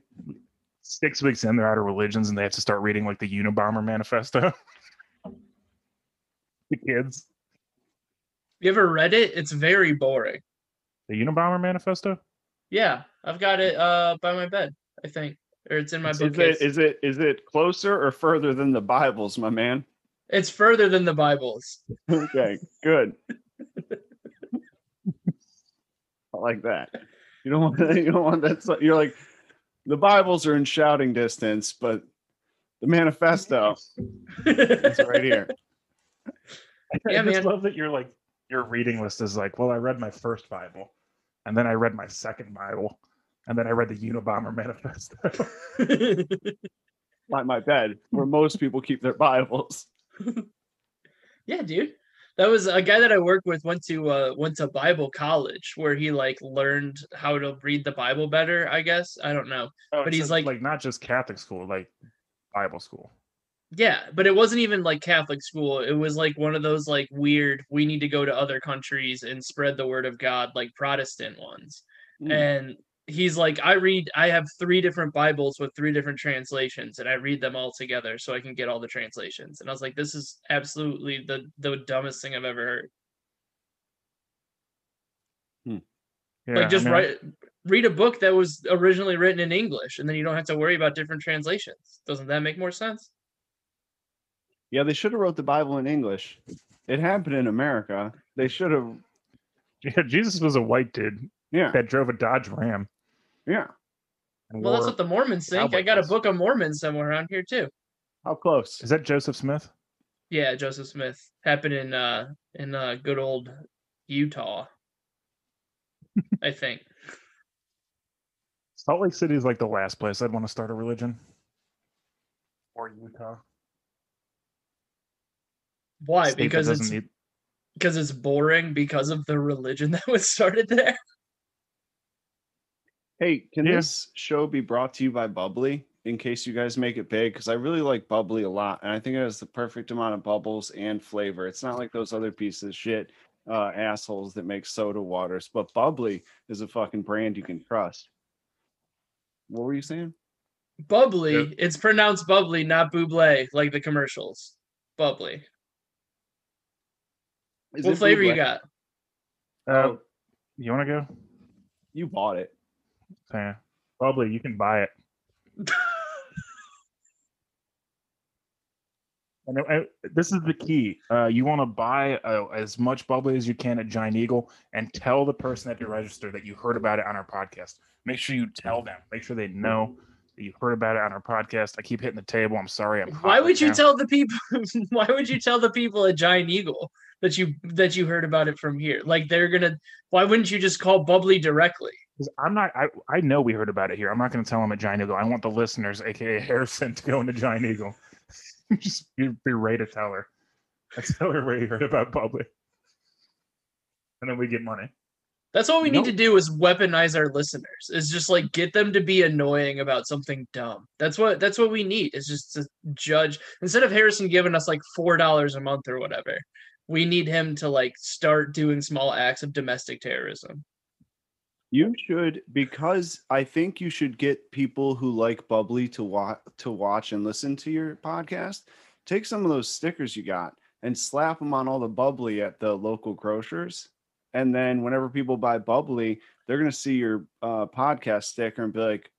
[0.82, 3.30] Six weeks in, they're out of religions and they have to start reading like the
[3.30, 4.54] Unabomber Manifesto.
[6.70, 7.28] the kids.
[8.62, 9.34] You ever read it?
[9.36, 10.40] It's very boring.
[11.10, 12.18] The Unabomber Manifesto?
[12.74, 14.74] Yeah, I've got it uh by my bed,
[15.06, 15.38] I think.
[15.70, 16.58] Or it's in my Is bookcase.
[16.60, 19.86] it is it is it closer or further than the Bibles, my man?
[20.30, 21.80] It's further than the Bibles.
[22.12, 23.14] Okay, good.
[26.34, 26.90] I like that.
[27.46, 27.96] You don't want that.
[28.04, 28.64] You don't want that.
[28.64, 29.16] so- You're like
[29.86, 32.02] the Bibles are in shouting distance, but
[32.82, 33.76] the manifesto
[34.48, 35.48] is right here.
[37.08, 37.44] Yeah, I just man.
[37.44, 38.10] love that you're like
[38.50, 40.92] your reading list is like, well, I read my first Bible,
[41.46, 43.00] and then I read my second Bible,
[43.48, 45.18] and then I read the Unabomber Manifesto.
[47.30, 49.88] By my bed, where most people keep their Bibles.
[51.46, 51.94] yeah, dude.
[52.38, 55.74] That was a guy that I worked with went to uh went to Bible college
[55.76, 59.18] where he like learned how to read the Bible better, I guess.
[59.24, 59.70] I don't know.
[59.92, 61.92] Oh, But he's a- like- like not just Catholic school, like
[62.54, 63.12] Bible school.
[63.76, 65.80] Yeah, but it wasn't even like Catholic school.
[65.80, 69.24] It was like one of those like weird we need to go to other countries
[69.24, 71.84] and spread the word of God like Protestant ones.
[72.22, 72.32] Mm.
[72.32, 77.10] and he's like i read i have three different bibles with three different translations and
[77.10, 79.82] i read them all together so i can get all the translations and i was
[79.82, 82.90] like this is absolutely the the dumbest thing i've ever heard
[86.48, 87.18] Yeah, like just write
[87.66, 90.58] read a book that was originally written in english and then you don't have to
[90.58, 93.10] worry about different translations doesn't that make more sense
[94.74, 96.40] Yeah, they should have wrote the Bible in English.
[96.88, 98.12] It happened in America.
[98.36, 98.88] They should have.
[99.84, 102.88] Yeah, Jesus was a white dude Yeah, that drove a Dodge Ram.
[103.46, 103.68] yeah.
[104.54, 107.28] well that's what the mormons think cowboy i got a book of mormons somewhere around
[107.30, 107.68] here too
[108.24, 108.80] How close?
[108.82, 109.70] Is that Joseph Smith?
[110.30, 113.52] yeah joseph smith happened in uh in uh good old
[114.08, 114.66] utah
[116.42, 116.82] i think
[118.78, 121.20] Salt Lake City is like the last place I'd want to start a religion.
[122.76, 123.36] Or Utah.
[126.06, 127.10] Why State because it's need-
[127.76, 130.98] because it's boring because of the religion that was started there.
[133.20, 133.76] Hey, can Yeah.
[133.78, 137.34] this show be brought to you by Bubbly in case you guys make it big?
[137.34, 140.14] Because I really like Bubbly a lot, and I think it has the perfect amount
[140.16, 141.48] of bubbles and flavor.
[141.48, 143.12] It's not like those other pieces of shit
[143.50, 148.10] uh, assholes that make soda waters, but bubbly is a fucking brand you can trust.
[149.50, 150.14] What were you saying?
[150.88, 151.34] Bubbly.
[151.34, 151.46] Yeah.
[151.58, 154.56] It's pronounced bubbly, not buble, like the commercials.
[154.98, 155.44] Bubbly.
[157.76, 158.62] Is what flavor you got?
[159.68, 159.96] Uh,
[160.58, 161.08] you want to go?
[161.94, 162.54] You bought it.
[163.34, 163.56] Yeah.
[164.00, 164.90] Bubbly, you can buy it.
[169.46, 171.00] And I- I- this is the key.
[171.12, 174.50] Uh, you want to buy uh, as much bubbly as you can at Giant Eagle
[174.74, 177.80] and tell the person at the register that you heard about it on our podcast.
[178.06, 178.96] Make sure you tell them.
[179.12, 179.98] Make sure they know
[180.38, 181.76] that you heard about it on our podcast.
[181.78, 182.56] I keep hitting the table.
[182.58, 183.02] I'm sorry.
[183.02, 183.74] I'm hot Why right would you now.
[183.74, 184.38] tell the people?
[184.92, 186.90] why would you tell the people at Giant Eagle
[187.24, 189.02] that you that you heard about it from here?
[189.04, 189.80] Like they're gonna.
[190.12, 191.94] Why wouldn't you just call Bubbly directly?
[192.38, 192.72] I'm not.
[192.76, 194.12] I, I know we heard about it here.
[194.12, 195.16] I'm not going to tell them at Giant Eagle.
[195.16, 197.96] I want the listeners, aka Harrison, to go into Giant Eagle.
[198.78, 200.28] Just be, be ready to tell her.
[200.96, 202.46] I tell her where you heard about Bubbly,
[204.22, 204.90] and then we get money.
[205.54, 207.90] That's what we need to do is weaponize our listeners.
[207.90, 210.88] Is just like get them to be annoying about something dumb.
[210.98, 212.16] That's what that's what we need.
[212.16, 216.00] Is just to judge instead of Harrison giving us like four dollars a month or
[216.00, 216.36] whatever.
[216.88, 220.64] We need him to like start doing small acts of domestic terrorism.
[221.72, 226.70] You should because I think you should get people who like bubbly to watch to
[226.70, 228.62] watch and listen to your podcast.
[229.06, 232.60] Take some of those stickers you got and slap them on all the bubbly at
[232.60, 233.90] the local grocers.
[234.36, 238.80] And then whenever people buy bubbly, they're gonna see your uh, podcast sticker and be
[238.80, 239.10] like,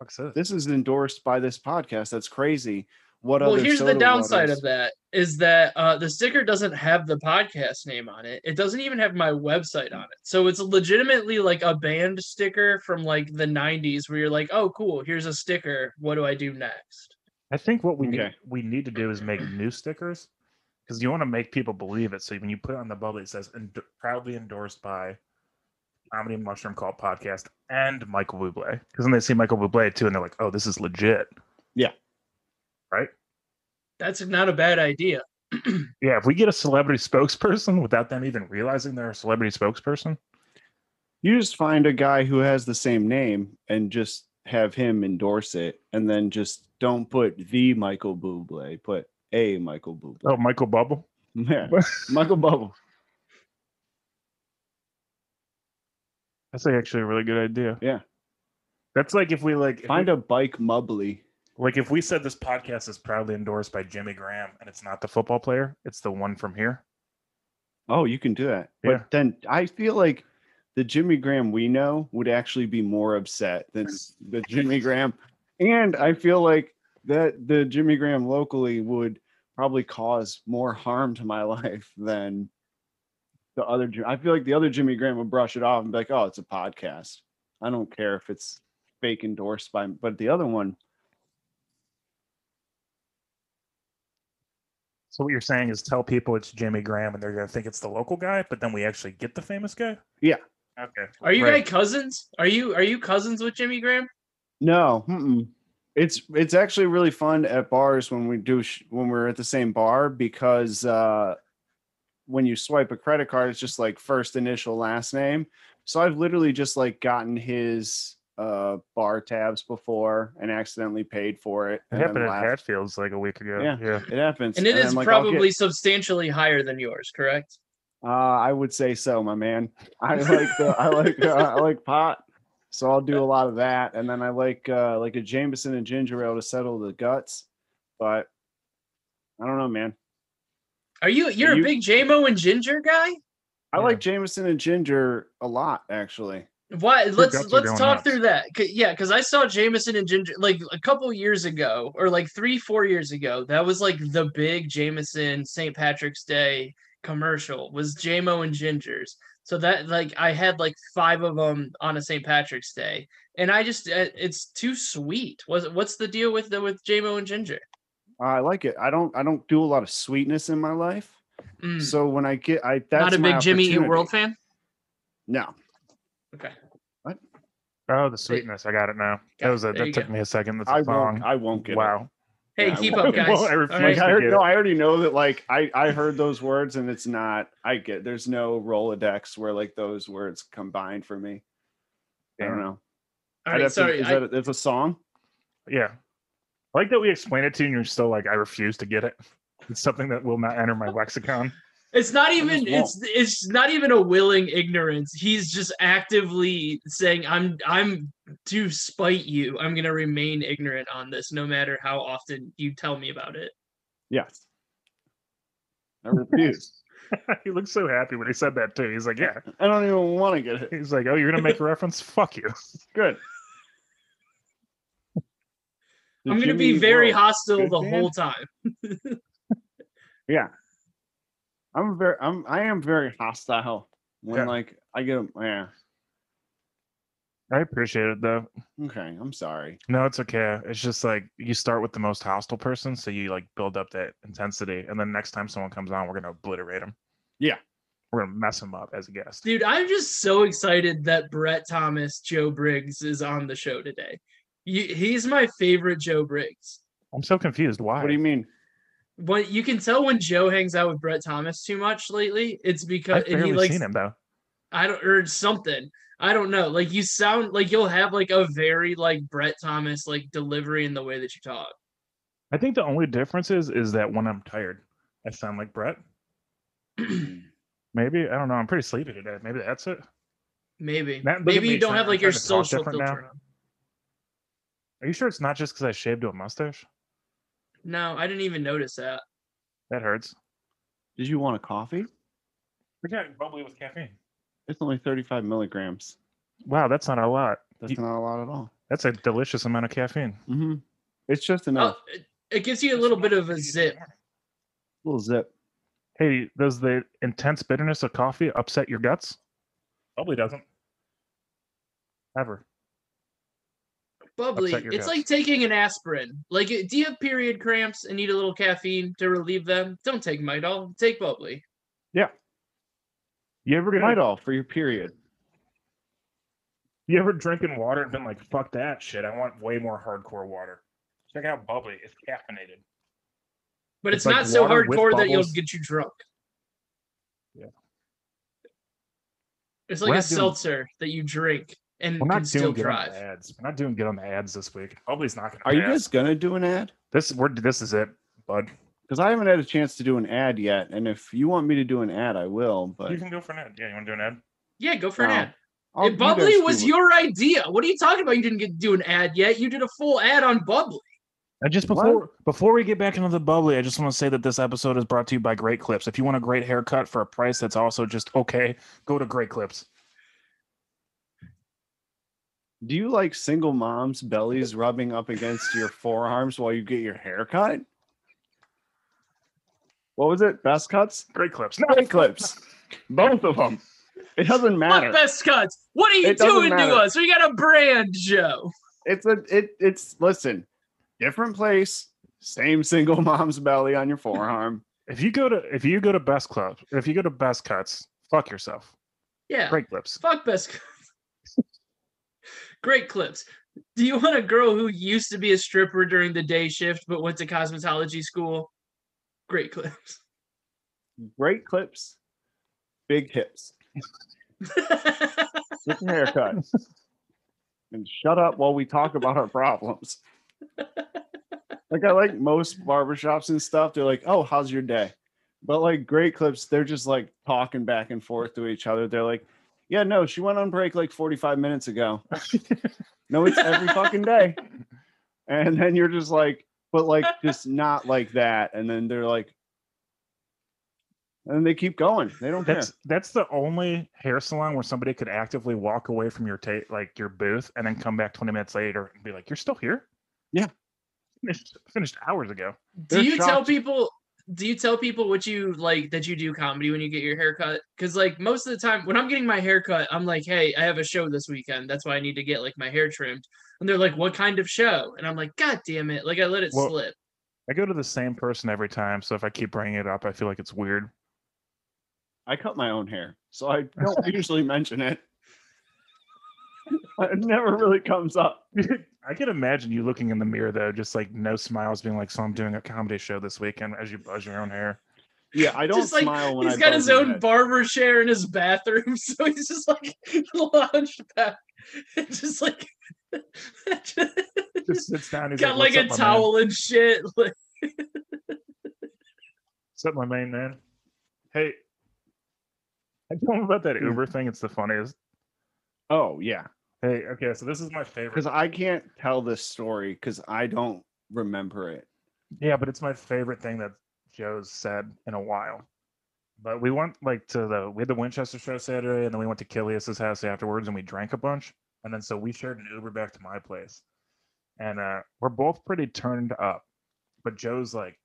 [0.00, 0.32] this?
[0.34, 2.10] "This is endorsed by this podcast.
[2.10, 2.86] That's crazy."
[3.24, 6.72] What well, other here's the downside waters- of that is that uh, the sticker doesn't
[6.72, 8.42] have the podcast name on it.
[8.44, 10.18] It doesn't even have my website on it.
[10.24, 14.68] So it's legitimately like a band sticker from like the 90s where you're like, oh,
[14.68, 15.94] cool, here's a sticker.
[15.98, 17.16] What do I do next?
[17.50, 20.28] I think what we need we need to do is make new stickers
[20.86, 22.20] because you want to make people believe it.
[22.20, 25.16] So when you put it on the bubble, it says "Endo- proudly endorsed by
[26.12, 28.80] Comedy Mushroom Cult Podcast and Michael Bublé.
[28.90, 31.26] Because then they see Michael Bublé too, and they're like, "Oh, this is legit."
[31.74, 31.92] Yeah.
[32.94, 33.08] Right.
[33.98, 35.22] That's not a bad idea.
[36.02, 36.18] Yeah.
[36.18, 40.16] If we get a celebrity spokesperson without them even realizing they're a celebrity spokesperson,
[41.22, 45.54] You just find a guy who has the same name and just have him endorse
[45.54, 50.18] it, and then just don't put the Michael Bublé, put a Michael Bublé.
[50.26, 51.08] oh, Michael Bubble.
[51.34, 51.68] Yeah,
[52.10, 52.74] Michael Bubble.
[56.52, 57.78] That's like actually a really good idea.
[57.82, 58.00] Yeah.
[58.94, 61.22] That's like if we like if Find we- a bike mubbly.
[61.58, 65.00] Like if we said this podcast is proudly endorsed by Jimmy Graham and it's not
[65.00, 66.82] the football player, it's the one from here.
[67.88, 68.70] Oh, you can do that.
[68.82, 70.24] But then I feel like
[70.74, 73.86] the Jimmy Graham we know would actually be more upset than
[74.28, 75.14] the Jimmy Graham.
[75.60, 79.20] And I feel like that the Jimmy Graham locally would
[79.54, 82.48] probably cause more harm to my life than
[83.56, 83.90] the other.
[84.06, 86.24] I feel like the other Jimmy Graham would brush it off and be like, oh,
[86.24, 87.18] it's a podcast.
[87.62, 88.60] I don't care if it's
[89.00, 90.76] fake endorsed by, but the other one,
[95.14, 97.78] So what you're saying is tell people it's Jimmy Graham and they're gonna think it's
[97.78, 99.96] the local guy, but then we actually get the famous guy.
[100.20, 100.38] Yeah.
[100.76, 101.04] Okay.
[101.20, 101.64] Are you Right.
[101.64, 102.28] guys cousins?
[102.36, 104.08] Are you are you cousins with Jimmy Graham?
[104.60, 105.46] No, mm-mm.
[105.94, 109.44] it's it's actually really fun at bars when we do sh- when we're at the
[109.44, 111.36] same bar because uh,
[112.26, 115.46] when you swipe a credit card, it's just like first initial last name.
[115.84, 121.70] So I've literally just like gotten his uh, bar tabs before and accidentally paid for
[121.70, 121.76] it.
[121.76, 122.42] It and happened at.
[122.44, 123.60] Hatfields like a week ago.
[123.62, 123.76] Yeah.
[123.80, 124.00] Yeah.
[124.10, 127.58] It happens, And it then, is like, I'll get- probably substantially higher than yours, correct?
[128.02, 129.70] Uh, I would say so, my man.
[130.00, 132.22] I like the I like uh, I like pot,
[132.70, 135.74] so I'll do a lot of that, and then I like uh, like a Jameson
[135.74, 137.46] and ginger ale to settle the guts.
[137.98, 138.26] But
[139.40, 139.94] I don't know, man.
[141.00, 143.08] Are you you're you- a big JMO and Ginger guy?
[143.72, 143.78] I Yeah.
[143.78, 146.46] like Jameson and ginger a lot, actually.
[146.78, 147.04] Why?
[147.04, 148.02] Let's let's talk nuts.
[148.02, 148.46] through that.
[148.58, 152.58] Yeah, because I saw Jameson and Ginger like a couple years ago, or like three,
[152.58, 153.44] four years ago.
[153.44, 155.74] That was like the big Jameson St.
[155.74, 157.70] Patrick's Day commercial.
[157.72, 159.16] Was JMO and Gingers.
[159.42, 162.24] So that like I had like five of them on a St.
[162.24, 165.42] Patrick's Day, and I just uh, it's too sweet.
[165.48, 167.60] Was what's the deal with the with JMO and Ginger?
[168.20, 168.74] I like it.
[168.80, 171.10] I don't I don't do a lot of sweetness in my life,
[171.62, 173.78] Mm, so when I get I that's Not a big Jimmy Eat.
[173.78, 174.36] World fan.
[175.26, 175.54] No,
[176.34, 176.50] Okay.
[177.88, 178.64] Oh, the sweetness.
[178.66, 179.16] I got it now.
[179.16, 179.52] Got That it.
[179.52, 180.12] was a, There that took go.
[180.12, 180.58] me a second.
[180.58, 180.94] That's a I song.
[181.14, 181.22] won't.
[181.24, 181.76] I won't get it.
[181.76, 182.08] wow.
[182.56, 183.28] Hey, Yeah, keep won't- up, guys.
[183.28, 183.96] Well, I refuse right.
[183.96, 184.38] Like I, heard, no.
[184.40, 185.12] I already know that.
[185.12, 187.50] Like I, I heard those words, and it's not.
[187.64, 188.04] I get.
[188.04, 191.42] There's no Rolodex where like those words combined for me.
[192.40, 192.66] I don't know.
[192.66, 192.78] All
[193.46, 194.00] I'd right, have to- sorry.
[194.00, 194.96] is I- that a, it's a song?
[195.68, 195.90] Yeah.
[196.74, 198.86] I like that we explained it to you and you're still like, I refuse to
[198.86, 199.14] get it.
[199.68, 201.52] It's something that will not enter my lexicon.
[201.94, 205.12] It's not even it's it's not even a willing ignorance.
[205.14, 208.12] He's just actively saying I'm I'm
[208.46, 209.58] to spite you.
[209.60, 213.36] I'm going to remain ignorant on this no matter how often you tell me about
[213.36, 213.52] it.
[214.10, 214.44] Yes.
[216.04, 216.72] I refuse.
[217.44, 218.90] he looked so happy when he said that too.
[218.90, 220.68] He's like, "Yeah." I don't even want to get it.
[220.72, 222.00] He's like, "Oh, you're gonna make a reference?
[222.00, 222.48] Fuck you."
[222.94, 223.16] Good.
[226.24, 227.20] The I'm going to be very World.
[227.20, 227.90] hostile the man.
[227.90, 228.46] whole time.
[230.26, 230.48] Yeah.
[231.74, 233.88] I'm very I'm I am very hostile
[234.22, 234.46] when Yeah.
[234.46, 235.66] like I get yeah.
[237.52, 238.46] I appreciate it though.
[238.84, 239.78] Okay, I'm sorry.
[239.88, 240.58] No, it's okay.
[240.66, 243.90] It's just like you start with the most hostile person, so you like build up
[243.90, 246.94] that intensity, and then next time someone comes on, we're gonna obliterate them.
[247.38, 247.56] Yeah.
[248.12, 249.42] we're gonna mess him up as a guest.
[249.44, 254.18] Dude, I'm just so excited that Brett Thomas, Joe Briggs is on the show today.
[254.64, 256.80] He's my favorite Joe Briggs.
[257.12, 257.80] I'm so confused.
[257.80, 258.00] Why?
[258.00, 258.46] What do you mean?
[259.16, 262.84] What you can tell when Joe hangs out with Brett Thomas too much lately, it's
[262.84, 264.12] because I've barely he likes seen him though.
[264.72, 265.88] I don't or something.
[266.18, 266.68] I don't know.
[266.68, 270.94] Like you sound like you'll have like a very like Brett Thomas like delivery in
[270.94, 271.72] the way that you talk.
[272.52, 274.82] I think the only difference is is that when I'm tired,
[275.26, 275.96] I sound like Brett.
[276.98, 278.54] Maybe I don't know.
[278.54, 279.36] I'm pretty sleepy today.
[279.42, 279.98] Maybe that's it.
[280.80, 281.22] Maybe.
[281.24, 283.30] Maybe you don't have I'm like your trying to talk social filter now.
[285.02, 286.84] Are you sure it's not just because I shaved to a mustache?
[287.84, 289.20] No, I didn't even notice that.
[289.90, 290.34] That hurts.
[291.16, 292.04] Did you want a coffee?
[293.02, 294.08] We're getting bubbly with caffeine.
[294.68, 296.16] It's only 35 milligrams.
[296.66, 297.58] Wow, that's not a lot.
[297.80, 298.70] That's You- not a lot at all.
[298.90, 300.32] That's a delicious amount of caffeine.
[300.48, 300.74] Mm-hmm.
[301.28, 301.96] It's just Oh, enough.
[302.12, 303.98] it, it gives you a little bit of a zip.
[305.04, 305.52] little zip.
[306.18, 309.38] Hey, does the intense bitterness of coffee upset your guts?
[310.16, 310.62] Probably doesn't.
[312.38, 312.64] Ever.
[314.36, 314.72] Bubbly.
[314.72, 315.06] It's guts.
[315.06, 316.44] like taking an aspirin.
[316.50, 319.96] Like, do you have period cramps and need a little caffeine to relieve them?
[320.04, 320.96] Don't take Midol.
[320.98, 321.62] Take bubbly.
[322.12, 322.28] Yeah.
[323.64, 325.12] You ever get Midol for your period.
[327.06, 329.24] You ever drinking water and been like, fuck that shit.
[329.24, 330.82] I want way more hardcore water.
[331.32, 331.96] Check out bubbly.
[332.04, 332.80] It's caffeinated.
[334.02, 336.12] But It's it's, like not so hardcore that you'll get you drunk.
[337.54, 337.66] Yeah.
[339.88, 342.74] It's We're like a not doing- seltzer that you drink and We're not still doing
[342.74, 343.12] good on drive.
[343.12, 343.54] the ads.
[343.58, 344.96] We're not doing good on the ads this week.
[345.06, 345.90] Bubbly's not gonna Are you pass.
[345.90, 346.92] guys gonna do an ad?
[347.12, 348.08] this we're this is it,
[348.46, 348.70] bud.
[349.02, 351.66] Because I haven't had a chance to do an ad yet, and if you want
[351.66, 352.86] me to do an ad, I will.
[352.88, 353.72] But you can go for an ad.
[353.78, 354.40] Yeah, you want to do an ad?
[354.78, 355.54] Yeah, go for an ad.
[355.94, 356.88] I'll- If you Bubbly was do it.
[356.88, 357.64] your idea.
[357.68, 358.36] What are you talking about?
[358.36, 359.60] You didn't get to do an ad yet.
[359.60, 360.98] You did a full ad on Bubbly.
[361.62, 361.96] And just What?
[362.02, 364.58] before before we get back into the bubbly, I just want to say that this
[364.58, 366.08] episode is brought to you by Great Clips.
[366.08, 368.74] If you want a great haircut for a price that's also just okay,
[369.06, 369.86] go to Great Clips.
[372.86, 377.14] Do you like single moms' bellies rubbing up against your forearms while you get your
[377.14, 377.80] hair cut?
[380.16, 380.62] What was it?
[380.62, 381.24] Best cuts?
[381.32, 381.78] Great Clips.
[381.78, 382.60] Great clips.
[383.10, 383.80] Both of them.
[384.36, 385.12] It doesn't matter.
[385.12, 385.78] Fuck best cuts.
[385.92, 387.16] What are you It doing to us?
[387.16, 388.70] We got a brand, Joe.
[389.06, 390.66] It's a it it's listen,
[391.20, 392.08] different place,
[392.40, 394.84] same single mom's belly on your forearm.
[395.06, 397.64] If you go to if you go to Best Club, if you go to Best
[397.64, 398.94] Cuts, fuck yourself.
[399.48, 399.68] Yeah.
[399.68, 400.18] Great Clips.
[400.18, 400.84] Fuck best cuts.
[402.84, 403.46] Great clips.
[403.96, 407.06] Do you want a girl who used to be a stripper during the day shift
[407.08, 408.70] but went to cosmetology school?
[409.48, 410.20] Great clips.
[411.38, 412.18] Great clips,
[413.08, 413.72] big hips.
[414.76, 416.56] Get your haircut.
[417.92, 420.18] and shut up while we talk about our problems.
[420.78, 423.94] like I like most barbershops and stuff.
[423.94, 425.14] They're like, oh, how's your day?
[425.62, 429.08] But like great clips, they're just like talking back and forth to each other.
[429.08, 429.46] They're like,
[429.88, 432.22] yeah, no, she went on break like 45 minutes ago.
[433.30, 434.54] no, it's every fucking day.
[435.48, 438.70] And then you're just like, but like just not like that.
[438.74, 439.54] And then they're like,
[441.46, 442.32] and they keep going.
[442.40, 442.76] They don't care.
[442.76, 446.86] That's that's the only hair salon where somebody could actively walk away from your ta-
[446.88, 449.74] like your booth and then come back 20 minutes later and be like, "You're still
[449.74, 450.06] here?"
[450.52, 450.68] Yeah.
[451.44, 452.74] finished, finished hours ago.
[453.06, 454.10] do They're you tell people
[454.52, 457.34] do you tell people what you like that you do comedy when you get your
[457.36, 460.74] haircut because like most of the time when i'm getting my haircut i'm like hey
[460.76, 461.88] i have a show this weekend.
[461.88, 463.44] That's why i need to get like my hair trimmed.
[463.80, 465.14] And they're like what kind of show?
[465.16, 466.26] And i'm like god damn it.
[466.26, 467.14] Like i let it Well- slip.
[467.70, 470.26] I go to the same person every time, so if I keep bringing it up,
[470.26, 471.08] I feel like it's weird.
[472.46, 475.18] I cut my own hair, so I don't usually mention it.
[477.18, 478.66] It never really comes up.
[479.28, 482.30] I can imagine you looking in the mirror though, just like no smiles, being like,
[482.30, 485.00] "So I'm doing a comedy show this weekend." As you buzz your own hair.
[485.54, 488.20] Yeah, I don't just like smile when he's I got buzz his own barber chair
[488.20, 490.16] in his bathroom so he's just like
[490.52, 491.56] lounged back
[492.16, 492.88] just like
[494.86, 495.52] Just sits down.
[495.52, 497.94] He's got like, like a up, my man?" towel and shit like What's
[500.06, 500.76] up, my main man?
[501.52, 501.72] Hey,
[503.30, 504.48] I Tell him about that Uber thing.
[504.48, 505.14] It's the funniest.
[506.10, 506.66] Oh yeah,
[507.02, 508.30] Hey, okay, so this is my favorite.
[508.30, 512.06] because I can't tell this story because I don't remember it.
[512.60, 513.92] Yeah, but it's my favorite thing that
[514.32, 515.82] Joe's said in a while.
[516.62, 519.46] But we went like to the we had the Winchester show Saturday, and then we
[519.46, 522.78] went to Kilius's house afterwards, and we drank a bunch, and then so we shared
[522.78, 524.02] an Uber back to my place,
[524.78, 526.84] and uh, we're both pretty turned up,
[527.42, 528.18] but Joe's like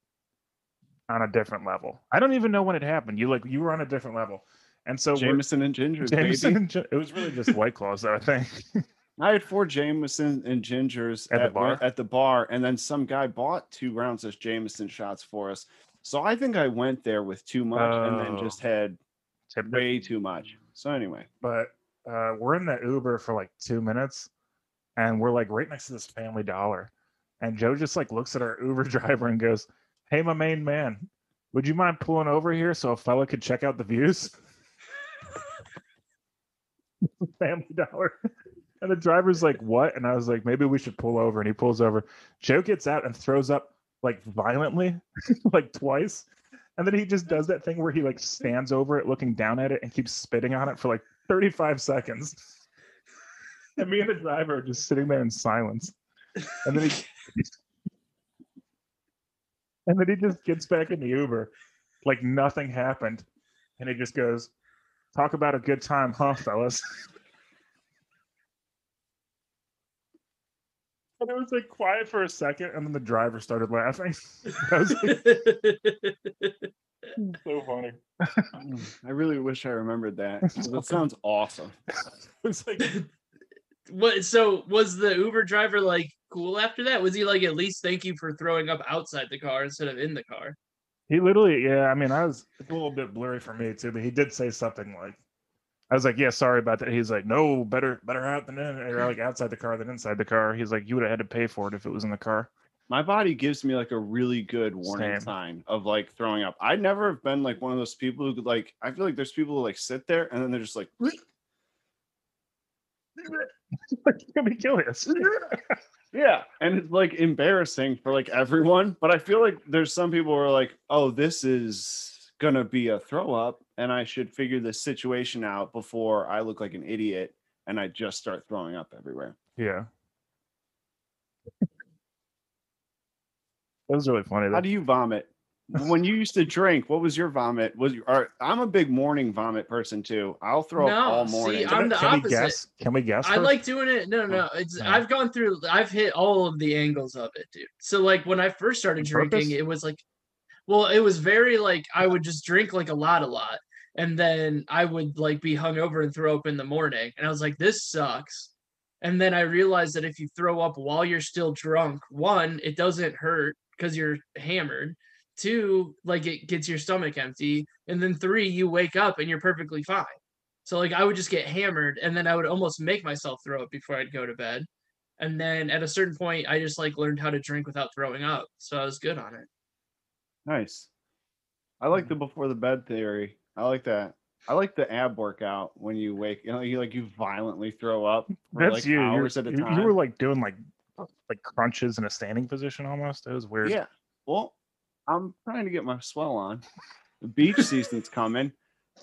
[1.09, 1.99] on a different level.
[2.13, 3.19] I don't even know when it happened.
[3.19, 4.43] You like you were on a different level,
[4.89, 6.55] and so Jameson and gingers, Jameson, baby.
[6.63, 8.15] and Jo- it was really just White Claws, though.
[8.15, 8.47] I think.
[9.21, 11.77] I had four Jameson and gingers At the bar?
[11.81, 15.65] At the bar, and then some guy bought two rounds of Jameson shots for us.
[16.01, 18.41] So I think I went there with too much, and then Oh.
[18.43, 18.97] just had
[19.53, 19.73] Tipped it.
[19.73, 20.57] way too much.
[20.73, 21.67] So anyway, but
[22.09, 24.29] uh, we're in the Uber for like two minutes,
[24.95, 26.89] and we're like right next to this Family Dollar,
[27.41, 29.67] and Joe just like looks at our Uber driver and goes,
[30.09, 30.97] "Hey, my main man,
[31.51, 34.33] would you mind pulling over here so a fella could check out the views?"
[37.39, 38.13] Family Dollar.
[38.81, 41.47] And the driver's like, "What?" And I was like, "Maybe we should pull over." And
[41.47, 42.05] he pulls over.
[42.39, 44.95] Joe gets out and throws up like violently,
[45.51, 46.27] like twice.
[46.77, 49.59] And then he just does that thing where he like stands over it, looking down
[49.59, 52.37] at it, and keeps spitting on it for like 35 seconds.
[53.77, 55.93] And me and the driver are just sitting there in silence.
[56.65, 57.05] And then he
[59.87, 61.51] and then he just gets back in the Uber
[62.05, 63.23] like nothing happened.
[63.79, 64.49] And he just goes,
[65.15, 66.81] Talk about a good time, huh, fellas?
[71.21, 74.15] And it was like quiet for a second, and then the driver started laughing.
[74.71, 75.19] Was like,
[77.43, 77.91] so funny.
[78.55, 80.53] Mm, I really wish I remembered that.
[80.53, 81.73] That sounds awesome.
[81.89, 82.81] It was like
[83.89, 84.23] what?
[84.23, 87.01] So was the Uber driver like cool after that?
[87.01, 89.97] Was he like at least thank you for throwing up outside the car instead of
[89.97, 90.55] in the car?
[91.09, 91.87] He literally, yeah.
[91.87, 94.31] I mean, I was it's a little bit blurry for me too, but he did
[94.31, 95.15] say something like,
[95.89, 98.77] "I was like, yeah, sorry about that." He's like, "No, better, better out than in,
[98.77, 101.19] or like outside the car than inside the car." He's like, "You would have had
[101.19, 102.51] to pay for it if it was in the car."
[102.89, 105.19] My body gives me like a really good warning Same.
[105.19, 106.55] sign of like throwing up.
[106.61, 108.73] I never have been like one of those people who could, like.
[108.81, 110.89] I feel like there's people who like sit there and then they're just like,
[114.05, 115.07] you're gonna be curious.
[116.13, 118.95] yeah, and it's like embarrassing for like everyone.
[119.01, 122.87] But I feel like there's some people who are like, oh, this is gonna be
[122.89, 126.87] a throw up, and I should figure this situation out before I look like an
[126.87, 127.33] idiot
[127.67, 129.37] and I just start throwing up everywhere.
[129.55, 129.85] yeah.
[133.87, 134.53] That was really funny.
[134.53, 135.27] How do you vomit?
[135.71, 137.75] When you used to drink, what was your vomit?
[137.77, 140.35] Was you, or, I'm a big morning vomit person too.
[140.41, 141.67] I'll throw up No, all see, morning.
[141.67, 142.67] I'm the Can we guess?
[142.81, 143.25] Can we guess?
[143.27, 143.45] I first?
[143.45, 144.09] like doing it.
[144.09, 144.91] No, no, oh, it's Yeah.
[144.91, 145.59] I've gone through.
[145.69, 147.67] I've hit all of the angles of it, dude.
[147.79, 149.53] So like when I first started On drinking, purpose?
[149.53, 149.99] it was like,
[150.65, 153.59] well, it was very like I would just drink like a lot, a lot,
[153.95, 157.29] and then I would like be hungover and throw up in the morning, and I
[157.29, 158.49] was like, this sucks.
[159.01, 162.75] And then I realized that if you throw up while you're still drunk, one, it
[162.75, 164.95] doesn't hurt because you're hammered.
[165.39, 169.39] Two, like it gets your stomach empty, and then three, you wake up and you're
[169.39, 170.05] perfectly fine.
[170.69, 173.63] So like I would just get hammered and then I would almost make myself throw
[173.63, 174.65] up before I'd go to bed.
[175.19, 178.23] And then at a certain point I just like learned how to drink without throwing
[178.23, 178.45] up.
[178.59, 179.47] So I was good on it.
[180.45, 180.89] Nice.
[181.81, 182.19] I like the mm-hmm.
[182.19, 183.37] before the bed theory.
[183.57, 184.13] I like that.
[184.47, 186.41] I like the ab workout when you wake.
[186.43, 189.01] You know, you like you violently throw up for That's like you.
[189.01, 189.57] You're- at a you.
[189.57, 189.79] time.
[189.79, 190.55] You were like doing like
[191.29, 193.25] like crunches in a standing position almost.
[193.25, 193.71] It was weird.
[193.71, 193.85] Yeah.
[194.27, 194.53] Well,
[195.09, 196.61] I'm trying to get my swell on.
[197.21, 198.51] The beach season's coming.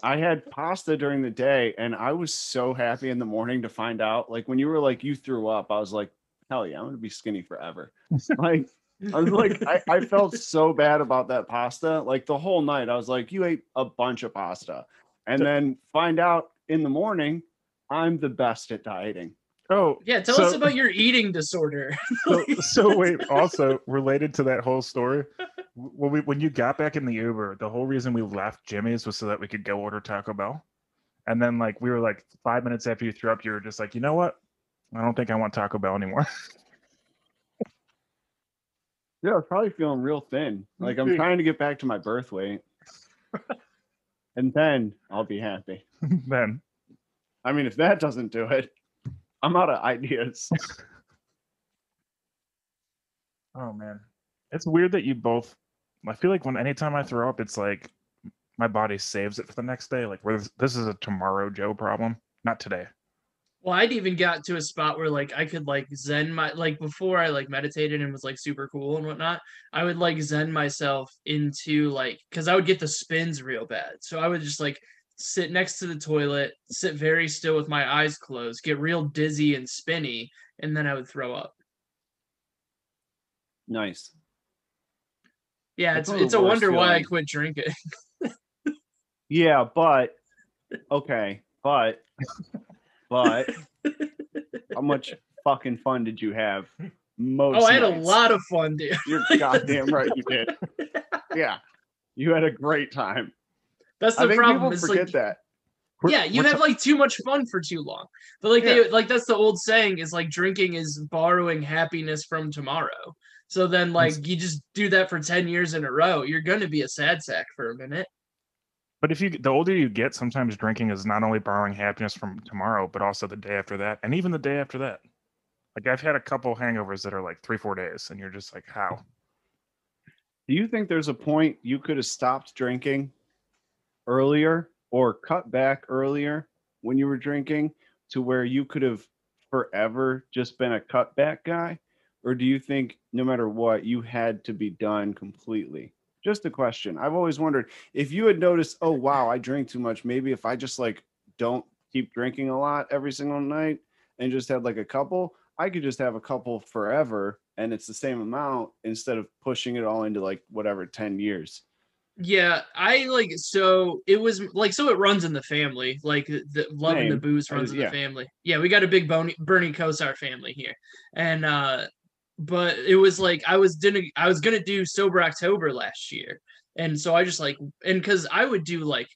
[0.02, 3.68] I had pasta during the day and I was so happy in the morning to
[3.68, 4.30] find out.
[4.30, 6.10] Like when you were like, you threw up, I was like,
[6.48, 7.92] hell yeah, I'm to be skinny forever.
[8.38, 8.68] like,
[9.12, 12.00] I was like, I, I felt so bad about that pasta.
[12.00, 14.86] Like the whole night, I was like, you ate a bunch of pasta.
[15.26, 17.42] And then find out in the morning,
[17.90, 19.32] I'm the best at dieting.
[19.68, 21.96] Oh, Yeah, tell us about your eating disorder.
[22.24, 23.28] so, so wait.
[23.30, 25.24] Also related to that whole story,
[25.74, 29.06] when we when you got back in the Uber, the whole reason we left Jimmy's
[29.06, 30.64] was so that we could go order Taco Bell,
[31.26, 33.80] and then like we were like five minutes after you threw up, you were just
[33.80, 34.36] like, you know what?
[34.94, 36.26] I don't think I want Taco Bell anymore.
[39.22, 40.66] Yeah, I was probably feeling real thin.
[40.78, 42.60] Like I'm trying to get back to my birth weight.
[44.36, 45.84] and then I'll be happy.
[46.02, 46.60] then
[47.44, 48.70] I mean, if that doesn't do it,
[49.42, 50.50] I'm out of ideas.
[53.58, 54.00] Oh man,
[54.52, 55.56] it's weird that you both.
[56.06, 57.90] I feel like when anytime I throw up, it's like
[58.58, 60.06] my body saves it for the next day.
[60.06, 62.86] Like, where this, this is a tomorrow Joe problem, not today.
[63.62, 66.78] Well, I'd even got to a spot where like I could like zen my like
[66.78, 69.40] before I like meditated and was like super cool and whatnot.
[69.72, 73.94] I would like zen myself into like because I would get the spins real bad.
[74.00, 74.78] So I would just like
[75.16, 79.54] sit next to the toilet, sit very still with my eyes closed, get real dizzy
[79.54, 81.54] and spinny, and then I would throw up.
[83.68, 84.10] Nice.
[85.76, 87.64] Yeah, That's it's it's a wonder why I quit drinking.
[89.28, 90.14] Yeah, but
[90.90, 92.00] okay, but
[93.10, 93.50] but
[94.74, 96.66] how much fucking fun did you have?
[97.18, 98.96] Most oh, I had a lot of fun, dude.
[99.06, 100.50] You're goddamn right you did.
[101.34, 101.58] Yeah,
[102.14, 103.32] you had a great time.
[104.00, 104.72] That's I the think problem.
[104.72, 105.36] people forget like, that.
[106.02, 108.06] We're- yeah, you we're have like too much fun for too long.
[108.42, 108.74] But like Yeah.
[108.74, 113.14] they like that's the old saying is like drinking is borrowing happiness from tomorrow.
[113.48, 116.68] So then like you just do that for 10 years in a row, you're gonna
[116.68, 118.06] be a sad sack for a minute.
[119.00, 122.40] But if you the older you get, sometimes drinking is not only borrowing happiness from
[122.40, 125.00] tomorrow, but also the day after that, and even the day after that.
[125.76, 128.54] Like I've had a couple hangovers that are like three, four days, and you're just
[128.54, 129.04] like, how?
[130.48, 133.12] Do you think there's a point you could have stopped drinking
[134.06, 136.48] earlier or cut back earlier
[136.82, 137.72] when you were drinking
[138.10, 139.04] to where you could have
[139.50, 141.78] forever just been a cutback guy?
[142.24, 145.94] Or do you think no matter what, you had to be done completely?
[146.24, 146.98] Just a question.
[146.98, 150.04] I've always wondered if you had noticed, oh, wow, I drink too much.
[150.04, 151.04] Maybe if I just like
[151.38, 153.78] don't keep drinking a lot every single night
[154.18, 157.86] and just had like a couple, I could just have a couple forever and it's
[157.86, 161.62] the same amount instead of pushing it all into like whatever 10 years.
[162.18, 166.00] Yeah, I like so it was like so it runs in the family.
[166.02, 167.90] Like the loving the booze runs in the yeah.
[167.90, 168.26] family.
[168.42, 170.74] Yeah, we got a big Boney, Bernie Kosar family here.
[171.14, 171.86] And uh
[172.38, 176.40] but it was like I was didn't I was gonna do sober October last year.
[176.78, 179.08] And so I just like and cause I would do like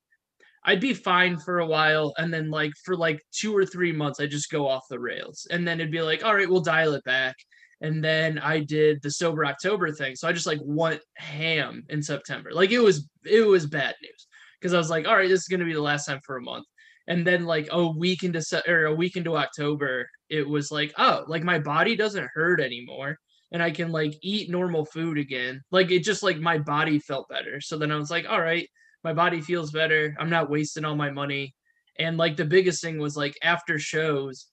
[0.64, 4.20] I'd be fine for a while and then like for like two or three months
[4.20, 5.46] I just go off the rails.
[5.50, 7.36] And then it'd be like, all right, we'll dial it back.
[7.80, 10.14] And then I did the sober October thing.
[10.14, 12.50] So I just like went ham in September.
[12.52, 14.26] Like it was it was bad news.
[14.60, 16.42] Because I was like, all right, this is gonna be the last time for a
[16.42, 16.66] month.
[17.08, 21.24] And then like a week into or a week into October, it was like, oh,
[21.26, 23.16] like my body doesn't hurt anymore.
[23.52, 25.62] And I can like eat normal food again.
[25.72, 27.60] Like it just like my body felt better.
[27.60, 28.68] So then I was like, all right,
[29.02, 30.14] my body feels better.
[30.20, 31.54] I'm not wasting all my money.
[31.98, 34.46] And like the biggest thing was like after shows,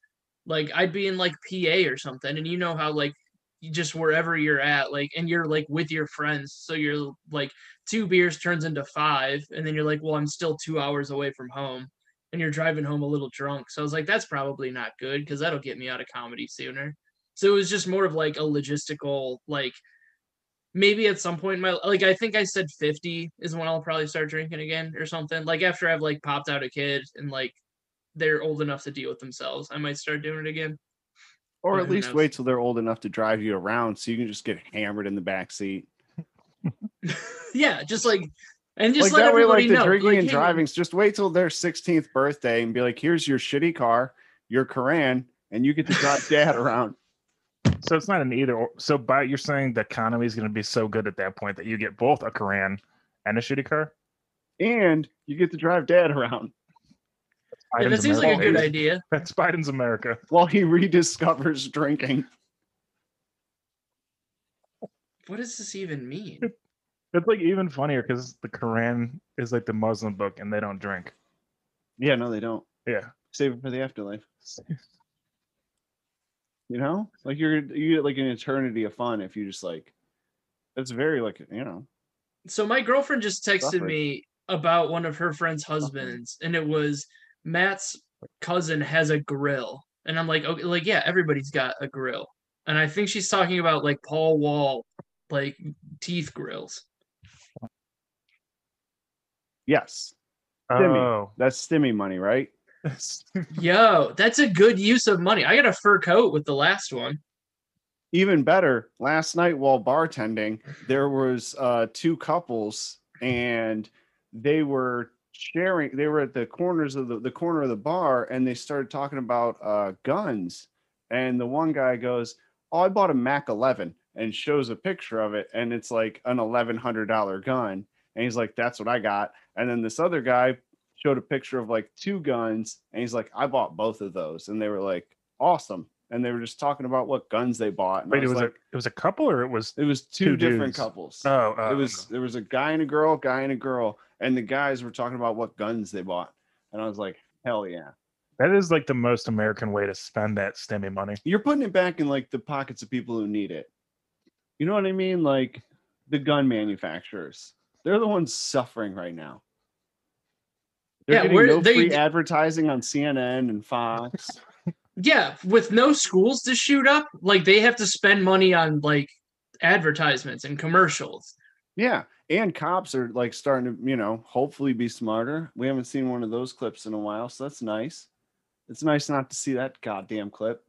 [0.48, 3.14] like I'd be in like PA or something, and you know how like
[3.62, 7.52] you just wherever you're at, like, and you're like with your friends, so you're like
[7.90, 11.32] two beers turns into five, and then you're like, well, I'm still two hours away
[11.32, 11.88] from home,
[12.32, 13.70] and you're driving home a little drunk.
[13.70, 16.48] So I was like, that's probably not good because that'll get me out of comedy
[16.48, 16.96] sooner.
[17.36, 19.74] So it was just more of like a logistical like
[20.74, 23.82] maybe at some point in my like I think I said 50 is when I'll
[23.82, 25.44] probably start drinking again or something.
[25.44, 27.54] Like after I've like popped out a kid and like
[28.18, 30.78] they're old enough to deal with themselves, I might start doing it again.
[31.64, 32.16] Or at least knows?
[32.16, 35.08] wait till they're old enough to drive you around so you can just get hammered
[35.08, 35.88] in the back seat.
[37.54, 38.22] yeah, just like
[38.78, 39.86] and just like let that way, everybody like the know.
[39.86, 43.00] drinking like, and hey, man, driving, just wait till their 16th birthday and be like,
[43.00, 44.14] here's your shitty car,
[44.50, 46.96] your Koran, and you get to drive dad around.
[47.82, 48.56] So it's not an either.
[48.56, 48.70] Or.
[48.78, 51.58] So by you're saying the economy is going to be so good at that point
[51.58, 52.80] that you get both a Koran
[53.26, 53.94] and a shitty car.
[54.60, 56.52] And you get to drive dad around
[57.80, 59.02] yeah, that Biden's seems like a good idea.
[59.12, 60.18] That's Biden's America.
[60.30, 62.26] while he rediscovers drinking.
[65.28, 66.40] What does this even mean?
[67.14, 70.80] It's like even funnier because the Quran is like the Muslim book and they don't
[70.80, 71.14] drink.
[71.98, 72.64] Yeah, no, they don't.
[72.86, 73.06] Yeah.
[73.32, 74.24] Save it for the afterlife.
[76.70, 79.94] You know, like you're you get like an eternity of fun if you just like.
[80.76, 81.88] It's very like you know.
[82.48, 83.86] So my girlfriend just texted Suffer.
[83.86, 87.06] me about one of her friend's husbands, and it was
[87.48, 88.00] Matt's
[88.42, 92.28] cousin has a grill, and I'm like, okay, like yeah, everybody's got a grill,
[92.68, 94.86] and I think she's talking about like Paul Wall,
[95.30, 95.58] like
[96.02, 96.84] teeth grills.
[99.66, 100.14] Yes,
[100.72, 100.98] Stimmy.
[100.98, 102.50] Oh, that's stimmy money, right?
[103.60, 105.46] Yo, that's a good use of money.
[105.46, 107.20] I got a fur coat with the last one.
[108.14, 113.90] Even better, last night while bartending, there was uh two couples and
[114.34, 118.26] they were sharing they were at the corners of the, the corner of the bar
[118.26, 120.68] and they started talking about uh guns.
[121.10, 122.36] And the one guy goes,
[122.72, 126.22] Oh, I bought a Mac 11 and shows a picture of it, and it's like
[126.26, 127.86] an eleven hundred dollar gun.
[128.16, 129.32] And he's like, That's what I got.
[129.56, 130.58] And then this other guy
[130.96, 134.50] showed a picture of like two guns, and he's like, I bought both of those.
[134.50, 135.06] And they were like,
[135.40, 135.88] Awesome.
[136.10, 138.04] And they were just talking about what guns they bought.
[138.04, 140.02] And wait, it was like, a it was a couple or it was it was
[140.02, 140.78] two, two different dudes.
[140.78, 141.22] couples.
[141.26, 144.00] oh, oh it was there was a guy and a girl, guy and a girl,
[144.20, 146.34] and the guys were talking about what guns they bought.
[146.74, 147.90] And I was like, hell yeah.
[148.40, 151.16] that is like the most American way to spend that stimmy money.
[151.24, 153.72] You're putting it back in like the pockets of people who need it.
[154.60, 155.24] You know what I mean?
[155.24, 155.62] Like
[156.10, 157.54] the gun manufacturers.
[157.84, 159.42] They're the ones suffering right now.
[161.06, 164.30] They're Yeah, getting where- no they- free advertising on CNN and Fox.
[165.00, 169.08] Yeah, with no schools to shoot up, like they have to spend money on like
[169.62, 171.36] advertisements and commercials.
[171.78, 175.52] Yeah, and cops are like starting to, you know, hopefully be smarter.
[175.56, 178.08] We haven't seen one of those clips in a while, so that's nice.
[178.68, 180.66] It's nice not to see that goddamn clip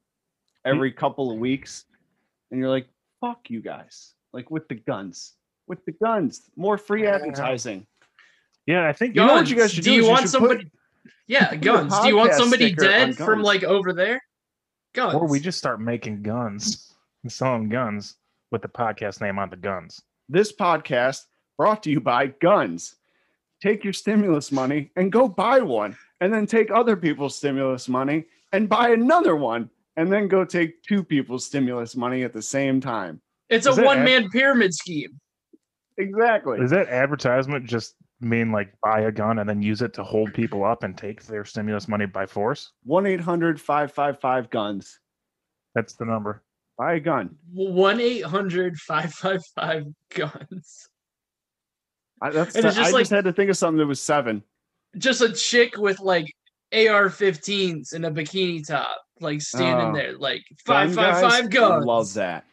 [0.64, 1.84] every couple of weeks,
[2.50, 2.86] and you're like,
[3.20, 5.32] "Fuck you guys!" Like with the guns,
[5.66, 7.86] with the guns, more free advertising.
[8.66, 10.22] Yeah, I think You know what you guys should do do you is you want
[10.22, 10.70] put- somebody?
[11.26, 11.98] yeah, guns.
[12.00, 14.22] Do you want somebody dead from like over there?
[14.94, 15.14] Guns.
[15.14, 18.16] or we just start making guns and selling guns
[18.50, 20.02] with the podcast name on the guns.
[20.29, 21.22] This podcast
[21.57, 22.97] brought to you by Guns.
[23.62, 28.24] Take your stimulus money and go buy one, and then take other people's stimulus money
[28.53, 32.81] and buy another one, and then go take two people's stimulus money at the same
[32.81, 33.20] time.
[33.49, 35.18] it's a Is that one man pyramid scheme.
[35.97, 36.61] Exactly.
[36.61, 40.35] Is that advertisement just mean like buy a gun and then use it to hold
[40.35, 42.72] people up and take their stimulus money by force?
[42.85, 45.01] 1 800 555 Guns.
[45.74, 46.43] That's the number.
[46.79, 47.35] Buy a gun.
[47.53, 50.89] 1 800 555 guns.
[52.22, 54.43] I, that's And it's I just just had to think of something that was seven.
[54.97, 56.26] Just a chick with like
[56.72, 59.95] AR 15s and a bikini top, like standing Oh.
[59.95, 61.85] there, like Gun 555 guys guns.
[61.85, 62.45] Love that.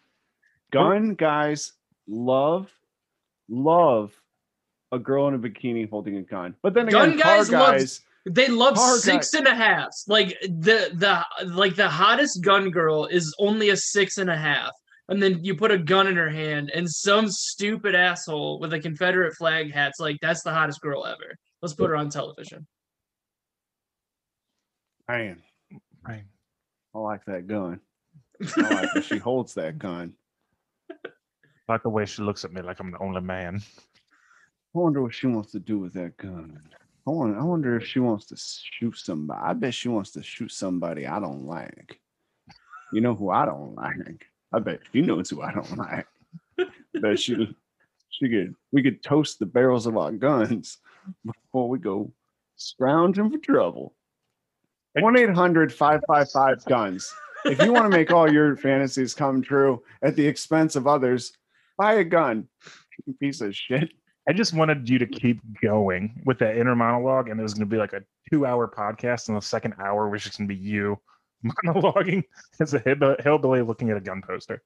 [0.72, 1.74] Gun guys
[2.08, 2.72] love,
[3.48, 4.12] love
[4.92, 6.56] a girl in a bikini holding a gun.
[6.64, 10.04] But then Gun again, car guys guys, They love Car six guy- and a halves.
[10.08, 11.24] Like the the
[11.54, 14.72] like the hottest gun girl is only a six and a half.
[15.08, 18.80] And then you put a gun in her hand, and some stupid asshole with a
[18.80, 22.66] Confederate flag hat's like, "That's the hottest girl ever." Let's put her on television.
[25.08, 25.42] man,
[26.08, 26.24] Right.
[26.94, 27.80] I like that gun.
[28.58, 30.14] I like that she holds that gun.
[31.68, 33.60] Like the way she looks at me like I'm the only man.
[34.76, 36.62] I wonder what she wants to do with that gun.
[37.08, 39.40] I wonder, I wonder if she wants to shoot somebody.
[39.44, 42.00] I bet she wants to shoot somebody I don't like.
[42.92, 44.26] You know who I don't like?
[44.52, 46.08] I bet she knows who I don't like.
[46.94, 47.56] bet she
[48.10, 50.78] she could we could toast the barrels of our guns
[51.26, 52.12] before we go
[52.56, 53.94] scrounging for trouble.
[54.98, 57.14] 1-800-555 guns.
[57.44, 61.34] If you want to make all your fantasies come true at the expense of others,
[61.78, 62.48] buy a gun.
[63.20, 63.92] Piece of shit.
[64.28, 67.68] I just wanted you to keep going with that inner monologue, and it was going
[67.68, 70.60] to be like a two-hour podcast, and the second hour was just going to be
[70.60, 71.00] you
[71.66, 72.24] monologuing
[72.60, 72.80] as a
[73.24, 74.64] hillbilly looking at a gun poster.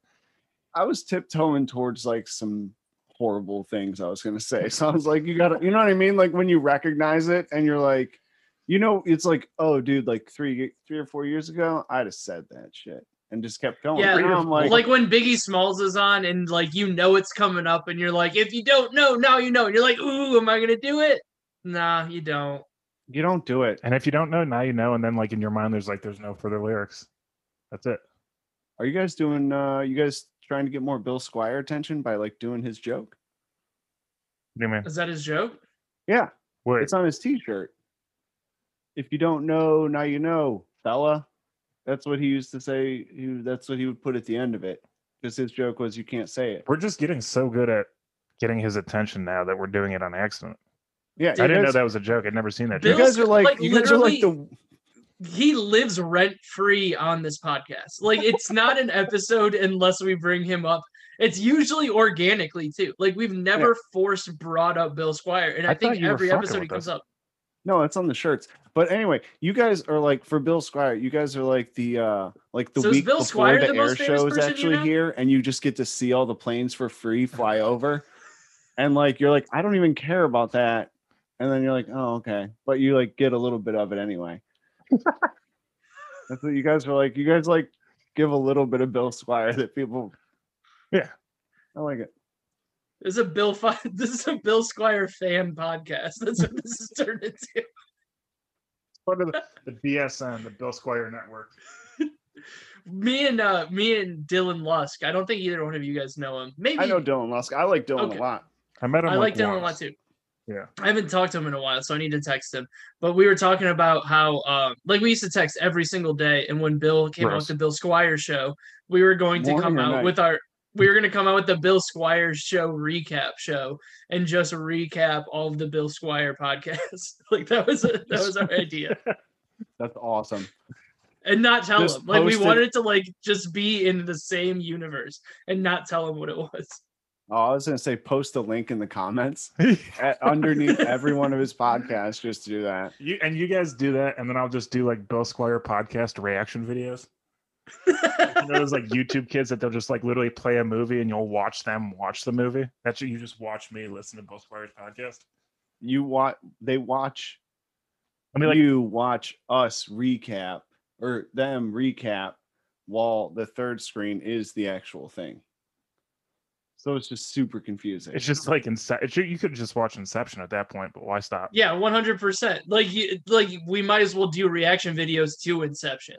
[0.74, 2.72] I was tiptoeing towards like some
[3.20, 4.68] horrible things I was gonna say.
[4.70, 6.16] So I was like, you gotta, you know what I mean?
[6.16, 8.18] Like when you recognize it and you're like,
[8.66, 12.14] you know, it's like, oh, dude, like three, three or four years ago, I'd have
[12.14, 14.00] said that shit and just kept going.
[14.00, 17.32] Yeah, Now I'm like, like when Biggie Smalls is on, and like you know it's
[17.32, 19.66] coming up, and you're like, if you don't know, now you know.
[19.66, 21.20] And you're like, ooh, am I gonna do it?
[21.64, 22.62] Nah, you don't.
[23.08, 23.80] you don't do it.
[23.84, 24.94] And if you don't know, now you know.
[24.94, 27.06] And then, like in your mind, there's like there's no further lyrics.
[27.70, 28.00] That's it.
[28.78, 29.52] Are you guys doing?
[29.52, 33.16] uh You guys trying to get more Bill Squire attention by like doing his joke?
[34.54, 34.88] What do?
[34.88, 35.52] Is that his joke?
[36.08, 36.28] Yeah,
[36.64, 37.72] Wait, it's on his T-shirt.
[38.96, 41.26] If you don't know, now you know, fella.
[41.86, 43.06] That's what he used to say.
[43.10, 44.82] He, that's what he would put at the end of it.
[45.20, 47.86] Because his joke was, "You can't say it." we're just getting so good at
[48.40, 50.58] getting his attention now that we're doing it on accident.
[51.16, 52.24] Yeah, I didn't know that was a joke.
[52.26, 52.96] I'd never seen that You joke.
[52.98, 54.48] Bill- guys are like, like, you guys are like the
[55.26, 58.00] he lives rent free on this podcast.
[58.00, 60.82] Like it's not an episode unless we bring him up.
[61.18, 62.94] It's usually organically too.
[62.98, 66.60] Like we've never forced brought up Bill Squire, and I, I think every episode he
[66.60, 66.94] with comes us.
[66.94, 67.02] up.
[67.64, 68.48] No, it's on the shirts.
[68.72, 70.94] But anyway, you guys are like for Bill Squire.
[70.94, 73.96] You guys are like the uh like the So week before Squire the, the air
[73.96, 74.84] show is person you actually know?
[74.84, 78.04] here, and you just get to see all the planes for free fly over,
[78.78, 80.90] and like you're like, I don't even care about that,
[81.38, 83.98] and then you're like, oh okay, but you like get a little bit of it
[83.98, 84.40] anyway.
[84.90, 87.16] That's what you guys are like.
[87.16, 87.70] You guys like
[88.14, 90.12] give a little bit of Bill Squire that people.
[90.92, 91.08] Yeah.
[91.76, 92.12] I like it.
[93.02, 93.54] This is a Bill.
[93.54, 96.14] Fi- this is a Bill Squire fan podcast.
[96.20, 97.66] That's what this has turned into.
[99.06, 101.50] Part of the, the BSN, the Bill Squire Network.
[102.86, 105.04] Me and uh, me and Dylan Lusk.
[105.04, 106.52] I don't think either one of you guys know him.
[106.56, 107.52] Maybe I know Dylan Lusk.
[107.52, 108.16] I like Dylan Okay.
[108.16, 108.44] a lot.
[108.80, 109.10] I met him.
[109.10, 109.92] I like Dylan a lot too.
[110.46, 110.64] Yeah.
[110.80, 112.66] I haven't talked to him in a while, so I need to text him.
[113.00, 116.46] But we were talking about how, um, like, we used to text every single day,
[116.48, 117.42] and when Bill came out Gross.
[117.42, 118.54] with the Bill Squire show,
[118.88, 120.04] we were going to Morning come out night?
[120.04, 120.40] with our.
[120.74, 123.78] We were going to come out with the Bill Squire show recap show
[124.10, 127.16] and just recap all of the Bill Squire podcasts.
[127.30, 128.96] like that was a, that was our idea,
[129.78, 130.46] That's awesome.
[131.24, 132.06] and not tell Just him.
[132.06, 136.08] Like we wanted it to like just be in the same universe and not tell
[136.08, 136.68] him what it was.
[137.32, 139.52] Oh, I was gonna say post a link in the comments
[140.00, 142.20] at, underneath every one of his podcasts.
[142.20, 142.92] Just to do that.
[142.98, 146.20] You and you guys do that, and then I'll just do like Bill Squire podcast
[146.20, 147.06] reaction videos.
[147.86, 151.10] You know those like YouTube kids that they'll just like literally play a movie and
[151.10, 152.68] you'll watch them watch the movie.
[152.84, 155.18] That's you just watch me listen to Bill Squire's podcast.
[155.80, 156.36] You watch.
[156.60, 157.40] They watch.
[158.34, 160.62] I mean, like you watch us recap
[161.00, 162.34] or them recap
[162.86, 165.40] while the third screen is the actual thing.
[166.76, 168.14] So it's just super confusing.
[168.14, 169.28] it's just like Inception.
[169.28, 171.50] You could just watch Inception at that point, but why stop?
[171.52, 172.62] Yeah, one hundred percent.
[172.66, 176.16] Like, you, like we might as well do reaction videos to Inception.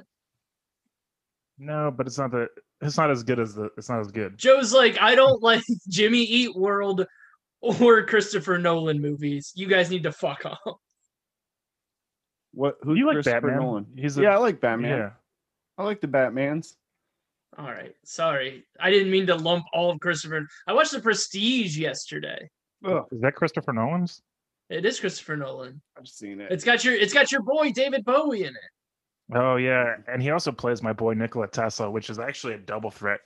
[1.58, 2.48] No, but it's not the.
[2.82, 3.70] It's not as good as the.
[3.78, 4.38] It's not as good.
[4.38, 7.06] Joe's like, I don't like Jimmy Eat World
[7.62, 9.52] or Christopher Nolan movies.
[9.56, 10.78] You guys need to fuck off.
[12.54, 12.78] what?
[12.84, 13.60] Who You like Christopher Batman?
[13.60, 13.86] Nolan?
[13.96, 14.98] He's a, yeah, I like Batman.
[14.98, 15.10] yeah.
[15.78, 16.76] I like the Batmans.
[17.58, 20.48] All right, sorry, I didn't mean to lump all of Christopher.
[20.68, 22.50] I watched The Prestige yesterday.
[22.86, 24.22] Ugh, Is that Christopher Nolan's?
[24.70, 25.82] It is Christopher Nolan.
[25.98, 26.50] I've seen it.
[26.50, 28.72] It's got your it's got your boy David Bowie in it.
[29.34, 32.92] Oh yeah, and he also plays my boy Nikola Tesla, which is actually a double
[32.92, 33.22] threat.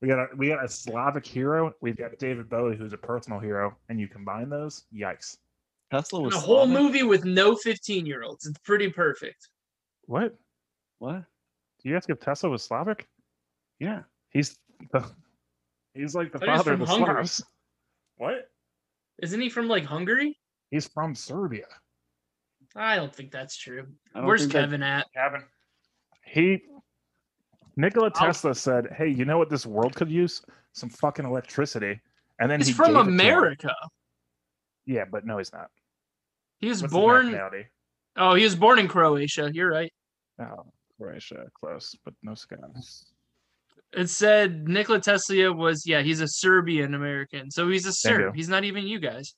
[0.00, 1.72] We got a we got a Slavic hero.
[1.80, 5.36] We've got David Bowie, who's a personal hero, and you combine those, yikes!
[5.92, 6.82] Tesla was a whole Slavic?
[6.82, 8.46] movie with no 15 year olds.
[8.46, 9.48] It's pretty perfect.
[10.06, 10.34] What?
[10.98, 11.24] What?
[11.82, 13.06] Do you ask if Tesla was Slavic?
[13.78, 14.02] Yeah.
[14.30, 14.56] He's
[14.92, 15.04] the,
[15.94, 17.26] he's like the oh, Thought father of the Hungary.
[17.26, 17.44] Slavs.
[18.16, 18.48] What?
[19.22, 20.38] Isn't he from like Hungary?
[20.70, 21.66] He's from Serbia.
[22.74, 23.86] I don't think that's true.
[24.14, 25.06] Where's think that- Kevin at?
[25.12, 25.42] Kevin.
[26.24, 26.62] He
[27.76, 30.42] Nikola I'll- Tesla said, "Hey, you know what this world could use?
[30.72, 32.00] Some fucking electricity."
[32.38, 33.20] And then He's he from gave it to him.
[33.20, 33.74] America.
[34.86, 35.70] Yeah, but no, he's not.
[36.58, 37.38] He was What's born.
[38.16, 39.50] Oh, he was born in Croatia.
[39.52, 39.92] You're right.
[40.38, 42.56] Oh, Croatia, close, but no sky.
[43.92, 47.50] It said Nikola Tesla was yeah, he's a Serbian American.
[47.50, 48.34] So he's a Serb.
[48.34, 49.34] He's not even you guys.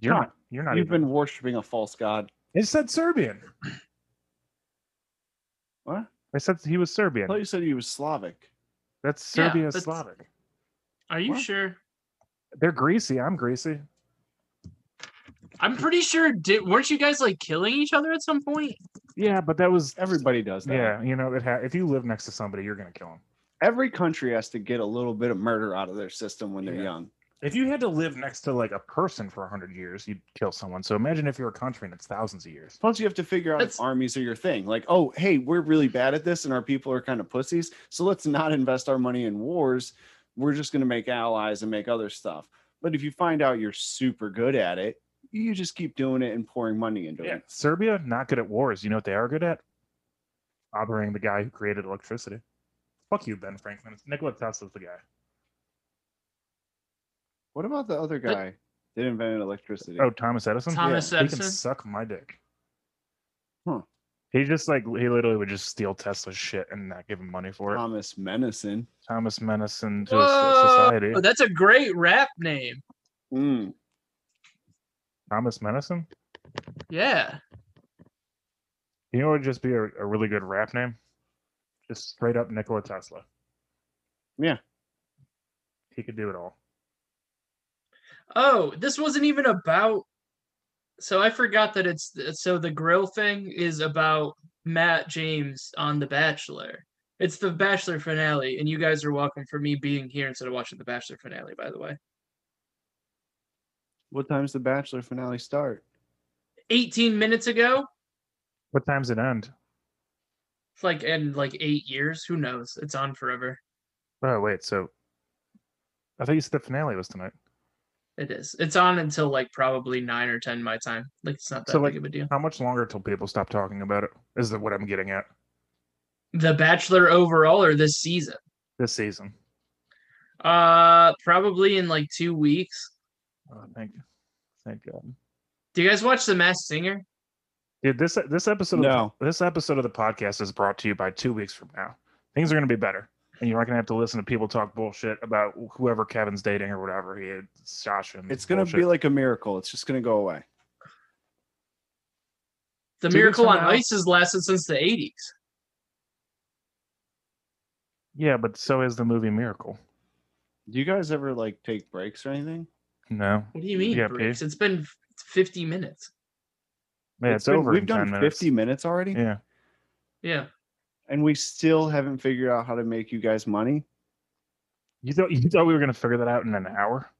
[0.00, 0.32] You're not.
[0.50, 0.76] You're not.
[0.76, 2.30] You've even, been worshiping a false god.
[2.54, 3.40] It said Serbian.
[5.84, 6.06] What?
[6.34, 7.26] I said he was I Serbian.
[7.28, 8.50] thought you said he was Slavic.
[9.02, 10.28] That's Yeah, Serbia that's- Slavic.
[11.10, 11.40] Are you What?
[11.42, 11.76] sure?
[12.60, 13.20] They're greasy.
[13.20, 13.78] I'm greasy.
[15.60, 18.76] I'm pretty sure did weren't you guys like killing each other at some point?
[19.16, 20.74] Yeah, but that was Everybody does that.
[20.74, 21.02] yeah.
[21.02, 23.20] You know, it ha- if you live next to somebody, you're gonna kill them.
[23.62, 26.64] Every country has to get a little bit of murder out of their system when
[26.64, 26.82] they're Yeah.
[26.82, 27.10] young.
[27.40, 30.50] If you had to live next to like a person for hundred years, you'd kill
[30.50, 30.82] someone.
[30.82, 32.76] So imagine if you're a country and it's thousands of years.
[32.80, 34.66] Plus, you have to figure out That's- if armies are your thing.
[34.66, 37.70] Like, oh, hey, we're really bad at this, and our people are kind of pussies.
[37.90, 39.92] So let's not invest our money in wars.
[40.36, 42.48] We're just going to make allies and make other stuff.
[42.82, 44.96] But if you find out you're super good at it,
[45.30, 47.44] you just keep doing it and pouring money into Yeah, it.
[47.48, 48.82] Serbia not good at wars.
[48.82, 49.60] You know what they are good at?
[50.72, 52.38] Bothering the guy who created electricity.
[53.10, 53.94] Fuck you, Ben Franklin.
[53.94, 54.96] It's Nikola Tesla's the guy.
[57.58, 58.54] What about the other guy
[58.94, 59.98] that invented electricity?
[59.98, 60.76] Oh, Thomas Edison.
[60.76, 61.42] Thomas He can Edison.
[61.42, 62.38] suck my dick.
[63.66, 63.80] Huh.
[64.30, 67.50] He just like he literally would just steal Tesla's shit and not give him money
[67.50, 67.78] for it.
[67.78, 68.86] Thomas Menison.
[69.08, 71.20] Thomas Medicine to Whoa, society.
[71.20, 72.80] that's a great rap name.
[73.34, 73.74] Mm.
[75.28, 76.06] Thomas Medicine.
[76.90, 77.38] Yeah.
[79.12, 80.94] You know what would just be a, a really good rap name?
[81.88, 83.22] Just straight up Nikola Tesla.
[84.38, 84.58] Yeah.
[85.96, 86.56] He could do it all.
[88.36, 90.02] Oh, this wasn't even about.
[91.00, 96.06] So I forgot that it's so the grill thing is about Matt James on The
[96.06, 96.84] Bachelor.
[97.20, 100.54] It's the Bachelor finale, and you guys are welcome for me being here instead of
[100.54, 101.54] watching the Bachelor finale.
[101.56, 101.96] By the way,
[104.10, 105.84] What time's the Bachelor finale start?
[106.70, 107.86] 18 minutes ago,
[108.72, 109.50] What time's it end?
[110.74, 112.24] it's like in like eight years.
[112.24, 112.78] Who knows?
[112.82, 113.58] It's on forever.
[114.22, 114.88] Oh wait, so
[116.20, 117.32] I thought you said the finale was tonight.
[118.18, 118.54] It is.
[118.58, 121.04] It's on until like probably nine or ten my time.
[121.24, 122.26] Like it's not that So, big like, of a deal.
[122.30, 124.10] How much longer till people stop talking about it?
[124.36, 125.24] Is that what I'm getting at
[126.32, 128.34] The Bachelor overall or this season?
[128.78, 129.32] this season?
[130.44, 132.90] Uh, probably in like two weeks.
[133.52, 134.00] Oh, thank you.
[134.64, 135.02] thank God.
[135.74, 137.04] Do you guys watch The Masked Singer?
[137.84, 139.14] Dude, this this episode No.
[139.20, 141.94] of this episode of the podcast is brought to you by two weeks from now.
[142.34, 143.08] Things are gonna be better.
[143.40, 146.70] And you're not gonna have to listen to people talk bullshit about whoever Kevin's dating
[146.70, 148.18] or whatever he is, Sasha.
[148.18, 148.80] and It's going to bullshit.
[148.80, 149.58] be like a miracle.
[149.58, 150.42] It's just going to go away.
[153.00, 155.12] The Two Miracle on now- Ice has lasted since the 80s.
[158.16, 159.78] Yeah, but so is the movie Miracle.
[160.68, 162.66] Do you guys ever like take breaks or anything?
[163.10, 163.44] No.
[163.52, 164.40] What do you mean, Yeah, breaks?
[164.40, 164.44] P.
[164.46, 164.84] It's been
[165.16, 166.10] 50 minutes.
[167.22, 167.70] Yeah, it's, been- over.
[167.70, 168.36] We've in done 10 minutes.
[168.38, 169.36] 50 minutes already, Yeah.
[170.22, 170.46] Yeah.
[171.08, 173.84] And we still haven't figured out how to make you guys money.
[175.02, 177.10] You thought you thought we were gonna figure that out in an hour?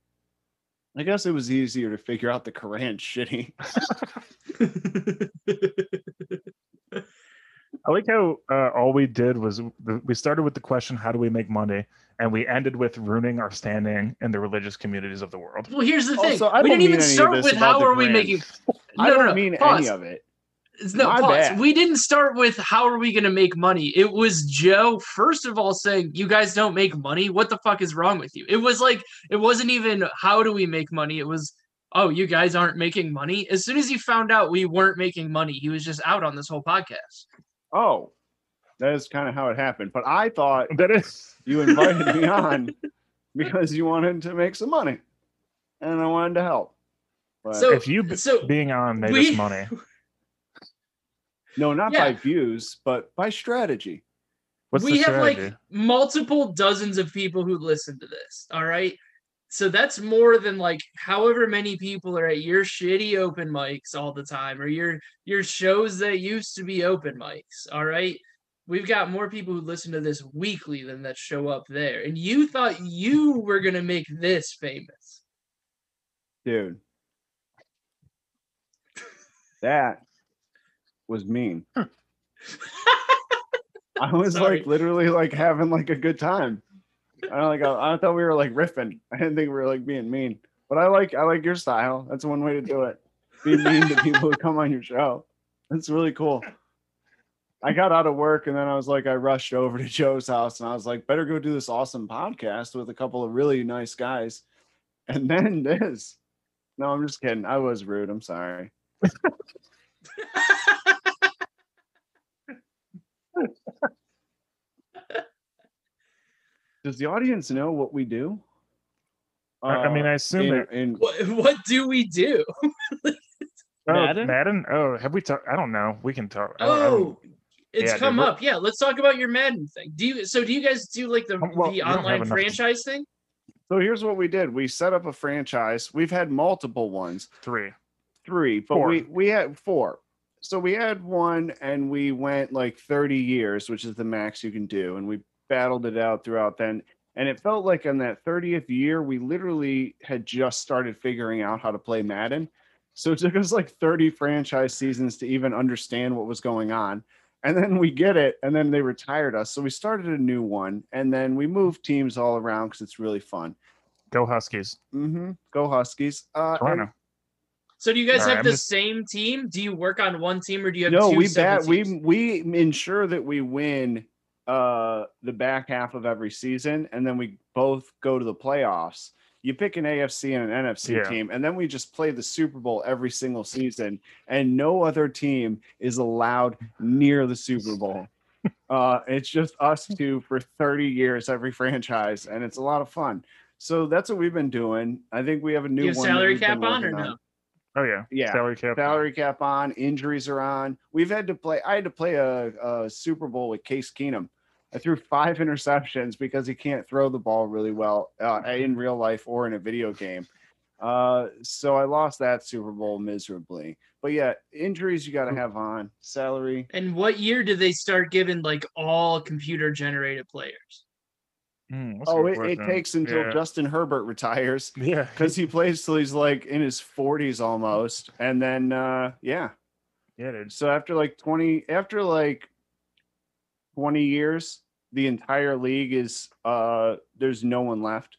[0.96, 3.52] I guess it was easier to figure out the Quran shitty.
[7.86, 9.60] I like how uh, all we did was
[10.04, 11.84] we started with the question, "How do we make money?"
[12.18, 15.68] and we ended with ruining our standing in the religious communities of the world.
[15.70, 16.32] well, here's the thing.
[16.32, 18.42] Also, I we didn't even mean any of start with how the are we making.
[18.96, 19.80] No, I don't no, no, mean pause.
[19.80, 20.24] any of it.
[20.94, 21.30] No, My pause.
[21.30, 21.58] bad.
[21.58, 23.88] We didn't start with how are we going to make money.
[23.96, 27.30] It was Joe, first of all, saying, You guys don't make money.
[27.30, 28.46] What the fuck is wrong with you?
[28.48, 31.18] It was like, it wasn't even how do we make money.
[31.18, 31.52] It was,
[31.94, 33.48] Oh, you guys aren't making money.
[33.50, 36.36] As soon as he found out we weren't making money, he was just out on
[36.36, 37.26] this whole podcast.
[37.72, 38.12] Oh,
[38.78, 39.92] that is kind of how it happened.
[39.92, 42.74] But I thought That is you invited me on
[43.34, 44.98] because you wanted to make some money,
[45.80, 46.74] and I wanted to help.
[47.42, 49.66] But So- if you b- So, being on made we- us money.
[51.56, 54.04] No, not by views, but by strategy.
[54.70, 55.42] What's we the have strategy?
[55.42, 58.46] like multiple dozens of people who listen to this.
[58.52, 58.96] All right.
[59.50, 64.12] So that's more than like however many people are at your shitty open mics all
[64.12, 67.66] the time or your your shows that used to be open mics.
[67.72, 68.18] All right.
[68.66, 72.02] We've got more people who listen to this weekly than that show up there.
[72.02, 75.22] And you thought you were gonna make this famous.
[76.44, 76.80] Dude.
[79.62, 80.02] That
[81.08, 81.64] was mean.
[84.00, 84.58] I was Sorry.
[84.58, 86.62] like literally like having like a good time.
[87.32, 89.00] I like I, I thought we were like riffing.
[89.12, 90.38] I didn't think we were like being mean.
[90.68, 92.06] But I like I like your style.
[92.08, 93.00] That's one way to do it.
[93.44, 95.24] Be mean to people who come on your show.
[95.70, 96.42] That's really cool.
[97.62, 100.28] I got out of work and then I was like, I rushed over to Joe's
[100.28, 103.32] house and I was like, better go do this awesome podcast with a couple of
[103.34, 104.42] really nice guys.
[105.08, 106.16] And then this.
[106.76, 107.44] No, I'm just kidding.
[107.44, 108.10] I was rude.
[108.10, 108.70] I'm sorry.
[116.84, 118.40] Does the audience know what we do?
[119.62, 122.44] I, I mean, I assume in, that in what, what do we do?
[123.04, 123.12] oh,
[123.88, 124.26] Madden?
[124.28, 124.64] Madden.
[124.70, 125.48] Oh, have we talked?
[125.48, 125.98] I don't know.
[126.02, 126.54] We can talk.
[126.60, 127.20] I don't- I don't- Oh,
[127.72, 128.40] it's Yeah, dude, come we're- up.
[128.40, 129.92] Yeah, let's talk about your Madden thing.
[129.96, 131.98] Do you so do you guys do like the, Um, well, we the don't have
[131.98, 133.04] online enough- franchise thing?
[133.70, 134.54] so here's what we did.
[134.54, 135.92] We set up a franchise.
[135.92, 137.28] We've had multiple ones.
[137.42, 137.72] three.
[138.24, 138.88] three, but Four.
[138.88, 139.98] we we had four.
[140.40, 144.50] So we had one, and we went like 30 years, which is the max you
[144.50, 146.82] can do, and we battled it out throughout then.
[147.16, 151.60] And it felt like on that 30th year, we literally had just started figuring out
[151.60, 152.48] how to play Madden.
[152.94, 157.02] So it took us like 30 franchise seasons to even understand what was going on.
[157.44, 159.50] And then we get it, and then they retired us.
[159.50, 162.98] So we started a new one, and then we moved teams all around because it's
[162.98, 163.54] really fun.
[164.10, 164.78] Go Huskies.
[164.94, 165.32] Mm-hmm.
[165.52, 166.24] Go Huskies!
[166.34, 166.92] Uh, Toronto.
[167.80, 169.48] So do you guys All right, have I'm the just- same team?
[169.48, 171.68] Do you work on one team or do you have no two we separate bat
[171.68, 172.04] we teams?
[172.04, 174.04] we ensure that we win
[174.48, 179.10] uh the back half of every season and then we both go to the playoffs
[179.42, 181.02] you pick an afc and an nfc Yeah.
[181.02, 185.06] team and then we just play the super bowl every single season and no other
[185.06, 188.08] team is allowed near the super bowl
[188.70, 192.88] uh it's just us two for 30 years every franchise and it's a lot of
[192.88, 193.22] fun
[193.58, 196.06] so that's what we've been doing i think we have a new you have one
[196.08, 197.16] salary cap on or working no?
[197.78, 198.04] Oh yeah.
[198.10, 198.32] Yeah.
[198.32, 198.76] Salary cap.
[198.76, 200.76] salary cap on, injuries are on.
[200.92, 201.60] We've had to play.
[201.64, 204.28] I had to play a, a Super Bowl with Case Keenum.
[204.74, 208.96] I threw five interceptions because he can't throw the ball really well uh, in real
[208.96, 210.26] life or in a video game.
[210.80, 213.78] Uh, so I lost that Super Bowl miserably.
[214.00, 215.90] But yeah, injuries you got to have on.
[216.00, 216.68] Salary.
[216.70, 220.84] And what year did they start giving like all computer generated players?
[221.72, 223.32] A Oh, it, it takes until yeah.
[223.32, 225.04] Justin Herbert retires Yeah.
[225.04, 228.10] because he plays till he's like in his 40s almost.
[228.18, 229.50] And then, uh, yeah,
[230.16, 230.52] Yeah, dude.
[230.52, 232.48] So after like 20 after like
[233.74, 234.62] 20 years,
[234.92, 238.17] the entire league is uh there's no one left.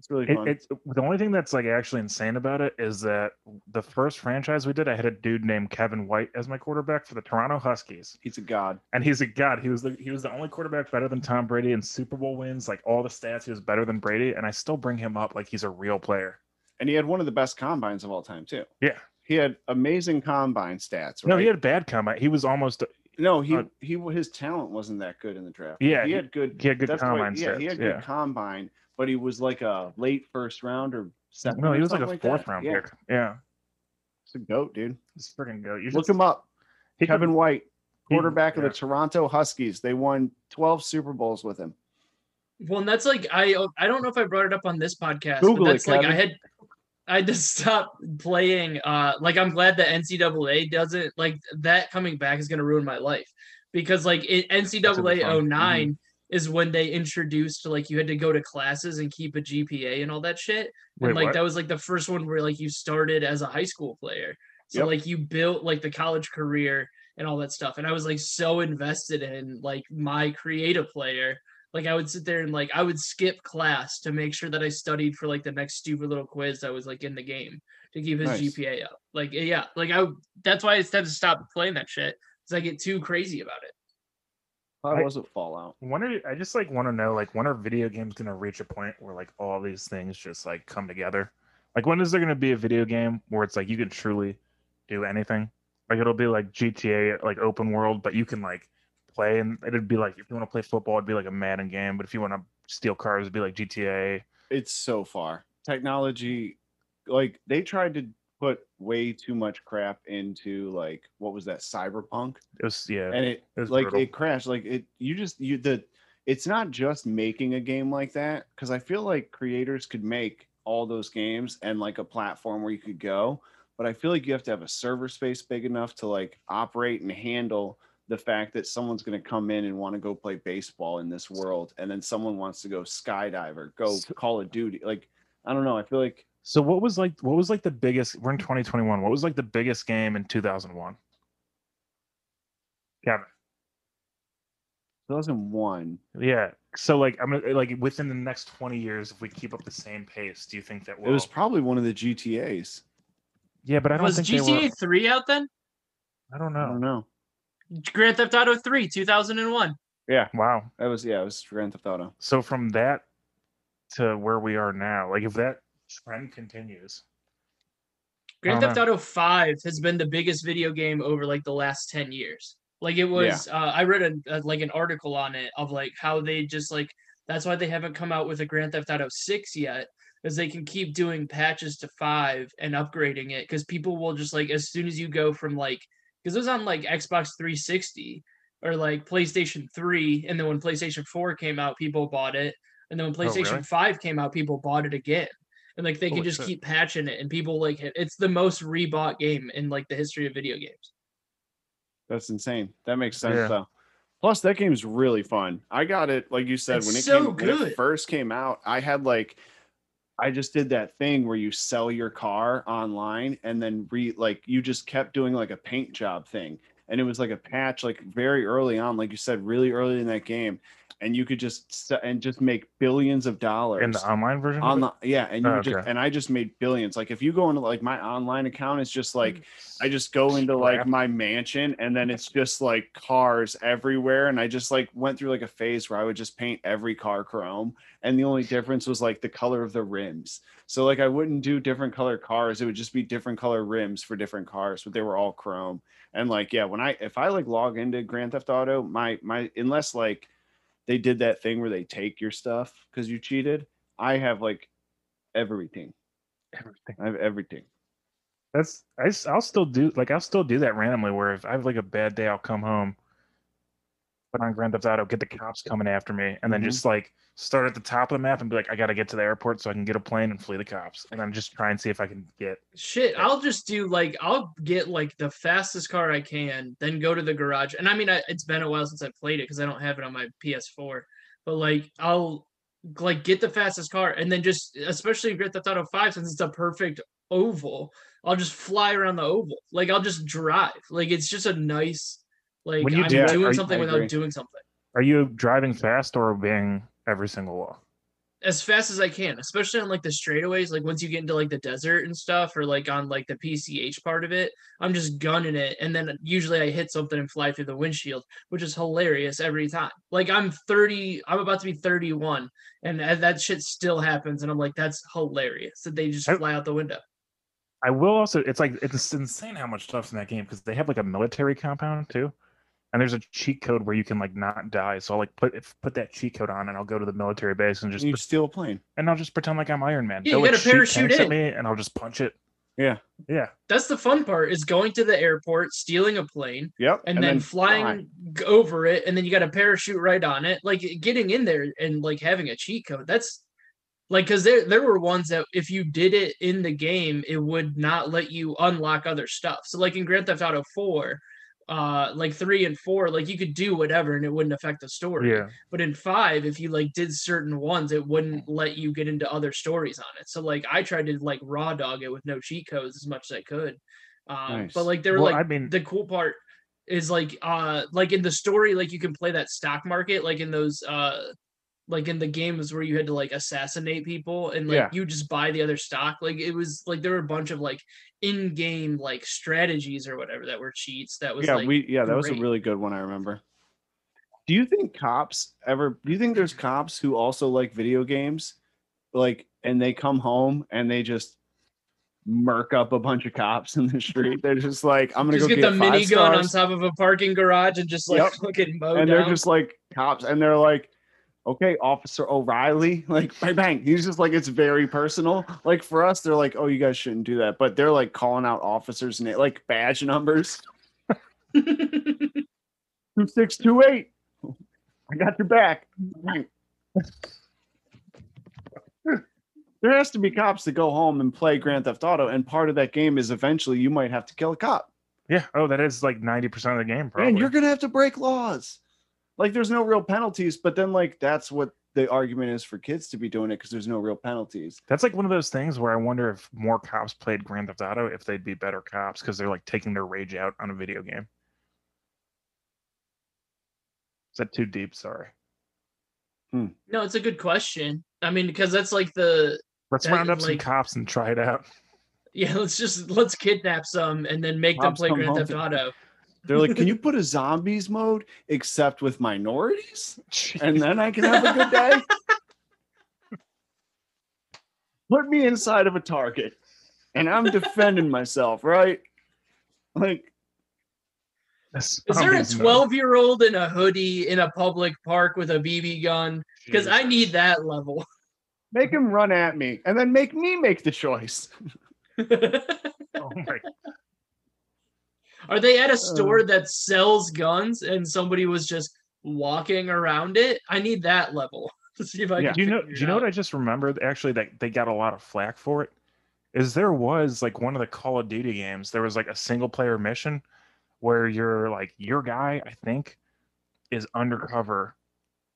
[0.00, 0.48] It's really It, fun.
[0.48, 3.32] it's the only thing that's like actually insane about it is that
[3.72, 7.04] the first franchise we did, I had a dude named Kevin White as my quarterback
[7.06, 8.80] for the Toronto Huskies, He's a god.
[8.94, 9.58] and he's a god.
[9.60, 12.34] He was the he was the only quarterback better than Tom Brady in Super Bowl
[12.38, 13.44] wins, like all the stats.
[13.44, 15.98] He was better than Brady, and I still bring him up like he's a real
[15.98, 16.38] player.
[16.80, 18.64] And he had one of the best combines of all time too.
[18.80, 18.96] Yeah.
[19.24, 21.26] He had amazing combine stats.
[21.26, 22.16] No, he had bad combine.
[22.18, 22.82] He was almost
[23.18, 25.82] no, he uh, he his talent wasn't that good in the draft.
[25.82, 27.96] Yeah, he he- had good he had good that's why- combine yeah, he had good
[27.96, 28.00] yeah.
[28.00, 28.70] combine,
[29.00, 31.62] but he was like a late first round or seventh.
[31.62, 32.52] No, he was like a like fourth that.
[32.52, 32.80] round yeah.
[32.82, 32.90] pick.
[33.08, 33.36] Yeah,
[34.26, 34.94] it's a goat, dude.
[35.16, 35.82] It's freaking goat.
[35.82, 36.46] You Look him up.
[36.98, 37.62] He Kevin could, White,
[38.08, 38.66] quarterback he, yeah.
[38.66, 39.80] of the Toronto Huskies.
[39.80, 41.72] They won twelve Super Bowls with him.
[42.58, 44.96] Well, and that's like I I don't know if I brought it up on this
[44.96, 45.40] podcast.
[45.40, 46.14] Google but that's it, like Kevin.
[46.14, 46.38] I had
[47.08, 48.82] I just stopped playing.
[48.84, 52.98] Uh, like I'm glad that NCAA doesn't like that coming back is gonna ruin my
[52.98, 53.32] life
[53.72, 55.48] because like it, NCAA mm-hmm.
[55.48, 55.98] 9
[56.30, 60.02] is when they introduced like you had to go to classes and keep a GPA
[60.02, 60.70] and all that shit.
[60.98, 61.34] Wait, and like what?
[61.34, 64.34] that was like the first one where like you started as a high school player.
[64.68, 64.86] So Yep.
[64.86, 67.76] like you built like the college career and all that stuff.
[67.78, 71.36] And I was like so invested in like my creative player.
[71.74, 74.62] Like I would sit there and like I would skip class to make sure that
[74.62, 77.60] I studied for like the next stupid little quiz that was like in the game
[77.94, 78.40] to keep his Nice.
[78.40, 78.98] GPA up.
[79.12, 80.06] Like yeah, like I
[80.44, 82.16] that's why it's time to stop playing that shit.
[82.46, 83.72] Because I get too crazy about it.
[84.82, 85.76] How I- was it Fallout?
[85.80, 88.60] When are I just like want to know like when are video games gonna reach
[88.60, 91.32] a point where like all these things just like come together?
[91.76, 94.36] Like when is there gonna be a video game where it's like you can truly
[94.88, 95.50] do anything?
[95.88, 98.68] Like it'll be like GTA like open world, but you can like
[99.14, 101.30] play and it'd be like if you want to play football, it'd be like a
[101.30, 104.22] Madden game, but if you want to steal cars, it'd be like GTA.
[104.50, 105.44] It's so far.
[105.64, 106.58] Technology,
[107.06, 108.08] like they tried to
[108.40, 113.12] put way too much crap into like what was that cyberpunk It was yeah.
[113.12, 114.00] and it, It was like brutal.
[114.00, 115.84] it crashed like it you just you the
[116.26, 120.48] it's not just making a game like that because i feel like creators could make
[120.64, 123.40] all those games and like a platform where you could go
[123.76, 126.40] but i feel like you have to have a server space big enough to like
[126.48, 127.78] operate and handle
[128.08, 131.08] the fact that someone's going to come in and want to go play baseball in
[131.08, 135.06] this world and then someone wants to go skydive or go call of duty like
[135.44, 138.16] i don't know i feel like So what was like what was like the biggest
[138.16, 139.02] we're in 2021.
[139.02, 140.96] What was like the biggest game in 2001?
[143.04, 143.24] Kevin.
[145.08, 146.50] 2001 Yeah.
[146.76, 149.70] So like I'm gonna- like within the next 20 years, if we keep up the
[149.70, 152.82] same pace, do you think that it will was probably one of the gtas
[153.64, 155.48] Yeah, but I don't Was think GTA they were 3 out then?
[156.32, 156.60] I don't know.
[156.60, 157.06] i don't know
[157.92, 159.74] Grand Theft Auto 3, 2001.
[160.08, 160.70] yeah Wow.
[160.78, 163.02] that was yeah it was grand theft auto So from that
[163.96, 165.58] to where we are now, like if that
[165.90, 167.04] trend continues.
[168.42, 172.12] Grand Theft Auto 5 has been the biggest video game over like the last 10
[172.12, 172.56] years.
[172.80, 175.92] Like it was uh, I read a, a like an article on it of like
[175.98, 176.88] how they just like
[177.28, 179.86] that's why they haven't come out with a Grand Theft Auto 6 yet
[180.24, 184.32] is they can keep doing patches to 5 and upgrading it cuz people will just
[184.32, 185.80] like as soon as you go from like
[186.24, 188.22] cuz it was on like Xbox 360
[188.62, 192.54] or like PlayStation 3 and then when PlayStation 4 came out people bought it
[192.90, 193.42] and then when Oh, really?
[193.42, 195.28] PlayStation 5 came out people bought it again
[195.76, 196.46] and like they can just shit.
[196.46, 197.92] keep patching it and people like it.
[197.96, 200.92] it's the most rebought game in like the history of video games
[202.08, 202.70] That's insane.
[202.86, 203.48] That makes sense Yeah.
[203.48, 203.68] though.
[204.20, 205.62] Plus, that game's really fun.
[205.70, 208.30] I got it, like you said, It's when it so came when it first came
[208.30, 208.60] out.
[208.66, 209.36] I had like,
[210.18, 214.42] I just did that thing where you sell your car online and then re like
[214.46, 216.58] you just kept doing like a paint job thing,
[216.88, 219.98] and it was like a patch like very early on, like you said, really early
[220.00, 220.60] in that game,
[221.00, 224.62] and you could just and just make billions of dollars In the online version?
[224.62, 225.90] on the yeah, and you Oh, just okay.
[225.90, 226.96] and I just made billions.
[226.96, 229.42] Like if you go into like my online account, it's just like
[229.80, 229.90] I mm.
[229.90, 234.28] just go into like my mansion and then it's just like cars everywhere.
[234.28, 236.94] And I just like went through like a phase where I would just paint every
[236.94, 237.74] car chrome.
[238.02, 240.40] And the only difference was like the color of the rims.
[240.66, 242.60] So like I wouldn't do different color cars.
[242.60, 245.82] It would just be different color rims for different cars, but they were all chrome.
[246.12, 249.50] And like, yeah, when I if I like log into Grand Theft Auto, my my
[249.56, 250.28] unless like
[250.86, 253.66] they did that thing where they take your stuff because you cheated,
[253.98, 254.68] I have like
[255.34, 255.92] everything.
[256.54, 256.96] everything.
[257.00, 257.62] I have everything.
[258.54, 261.12] That's I, will still do like I'll still do that randomly.
[261.12, 262.96] Where if I have like a bad day, I'll come home,
[264.32, 266.64] put on Grand Theft Auto, get the cops coming after me, and then Mhm.
[266.64, 269.08] just like start at the top of the map and be like, I gotta get
[269.08, 271.32] to the airport so I can get a plane and flee the cops, and then
[271.32, 272.58] just try and see if I can get.
[272.76, 277.14] shit i'll just do like i'll get like the fastest car i can then go
[277.14, 279.44] to the garage and i mean I, it's been a while since i played it
[279.44, 281.00] because i don't have it on my ps4
[281.44, 282.46] but like i'll
[283.00, 286.40] like get the fastest car and then just especially Grand Theft Auto 5 since it's
[286.40, 287.00] a perfect
[287.32, 287.92] oval
[288.24, 292.20] i'll just fly around the oval like i'll just drive like it's just a nice
[292.64, 294.60] like When you i'm do are doing something without doing something
[294.94, 297.78] Are you driving fast or obeying every single law?
[298.42, 300.72] as fast as I can, especially on like the straightaways.
[300.72, 303.36] Like once you get into like the desert and stuff, or like on like the
[303.36, 307.30] PCH part of it, I'm just gunning it, and then usually I hit something and
[307.30, 309.90] fly through the windshield, which is hilarious every time.
[310.10, 312.48] Like I'm 30, I'm about to be 31,
[312.82, 316.54] and that that shit still happens, and I'm like, that's hilarious that they just fly
[316.54, 316.98] out the window.
[317.84, 318.40] I will also.
[318.40, 321.02] It's like it's insane how much stuff's in that game because they have like a
[321.02, 322.32] military compound too,
[322.92, 324.98] and there's a cheat code where you can like not die.
[324.98, 327.54] So I'll like put put that cheat code on, and I'll go to the military
[327.54, 328.80] base and just you steal a plane.
[328.96, 330.22] and I'll just pretend like I'm Iron Man.
[330.24, 331.28] Yeah, you Throw a gotta cheat parachute tanks at in.
[331.30, 332.34] me, and I'll just punch it.
[332.76, 332.96] Yeah.
[333.28, 337.02] Yeah, That's the fun part is going to the airport, stealing a plane, Yep.
[337.06, 340.60] and, then, flying g- over it and then you got a parachute right on it
[340.64, 343.42] like getting in there and like having a cheat code that's
[344.08, 347.36] like because there there were ones that if you did it in the game it
[347.36, 351.18] would not let you unlock other stuff so like in grand theft auto 4
[351.70, 354.88] uh like three and four like you could do whatever and it wouldn't affect the
[354.88, 355.46] story Yeah.
[355.70, 359.32] but in five if you like did certain ones it wouldn't let you get into
[359.32, 362.40] other stories on it so like i tried to like raw dog it with no
[362.40, 363.76] cheat codes as much as i could
[364.28, 364.72] um Nice.
[364.74, 366.34] but like they were Well, like I mean, the cool part
[366.88, 370.40] is like uh like in the story like you can play that stock market like
[370.40, 371.22] in those uh
[371.86, 374.88] like in the games where you had to like assassinate people and like Yeah.
[374.92, 377.60] you just buy the other stock like it was like there were a bunch of
[377.60, 377.80] like
[378.22, 382.16] in-game like strategies or whatever that were cheats that was yeah, like we yeah, that
[382.16, 382.92] was a really good one.
[382.92, 383.40] I remember.
[384.46, 386.00] Do you think cops ever?
[386.04, 388.54] Do you think there's cops who also like video games,
[389.14, 391.36] like, and they come home and they just
[392.26, 394.42] murk up a bunch of cops in the street?
[394.42, 396.90] They're just like, I'm gonna just go get, get, the minigun on top of a
[396.92, 398.32] parking garage and just like Yep.
[398.42, 399.20] fucking mow and down.
[399.20, 400.88] they're just like cops, and they're like.
[401.46, 403.84] Okay, Officer O'Reilly, like bang bang.
[403.84, 405.44] He's just like it's very personal.
[405.64, 408.44] Like for us, they're like, oh, you guys shouldn't do that, but they're like calling
[408.44, 410.60] out officers and like badge numbers.
[411.54, 414.10] two six two eight.
[415.12, 415.86] I got your back.
[419.82, 422.68] There has to be cops that go home and play Grand Theft Auto, and part
[422.68, 424.92] of that game is eventually you might have to kill a cop,
[425.30, 425.44] yeah.
[425.54, 427.08] Oh, that is like ninety percent of the game.
[427.08, 427.28] Probably.
[427.28, 428.80] and you're gonna have to break laws.
[429.40, 433.08] Like there's no real penalties, but then like that's what the argument is for kids
[433.08, 434.78] to be doing it because there's no real penalties.
[434.86, 437.80] That's like one of those things where I wonder if more cops played Grand Theft
[437.80, 440.74] Auto, if they'd be better cops because they're like taking their rage out on a
[440.74, 441.26] video game.
[444.34, 444.94] Is that too deep?
[444.94, 445.28] Sorry.
[446.52, 446.66] Hmm.
[446.92, 448.04] no, it's a good question.
[448.20, 449.58] I mean, because that's like the
[449.90, 451.64] Let's That- round up some cops and try it out.
[452.34, 452.54] yeah.
[452.58, 455.92] Let's just let's kidnap some and then make them play Grand home Theft to- Auto.
[456.44, 460.18] They're like, can you put a zombies mode except with minorities,
[460.60, 462.00] and then I can have a good day?
[465.10, 466.54] Put me inside of a target,
[467.14, 469.00] and I'm defending myself, right?
[469.94, 470.32] Like,
[471.74, 475.58] Is there a 12 year old in a hoodie in a public park with a
[475.58, 476.44] BB gun?
[476.64, 478.06] Because I need that level.
[478.72, 481.48] make him run at me, and then make me make the choice.
[483.16, 483.58] Oh my
[485.50, 485.84] Are they Uh.
[485.84, 490.60] at a store that sells guns and somebody was just walking around it?
[490.68, 492.52] I need that level to see if I Yeah.
[492.52, 492.56] can.
[492.56, 492.82] Do you know?
[492.82, 493.24] Do it you know what.
[493.24, 493.98] I just remembered?
[494.02, 495.90] Actually, that they got a lot of flack for it.
[496.54, 498.90] Is there was like one of the Call of Duty games.
[498.90, 500.42] There was like a single player mission
[501.00, 503.18] where you're like your guy, I think,
[503.90, 504.94] is undercover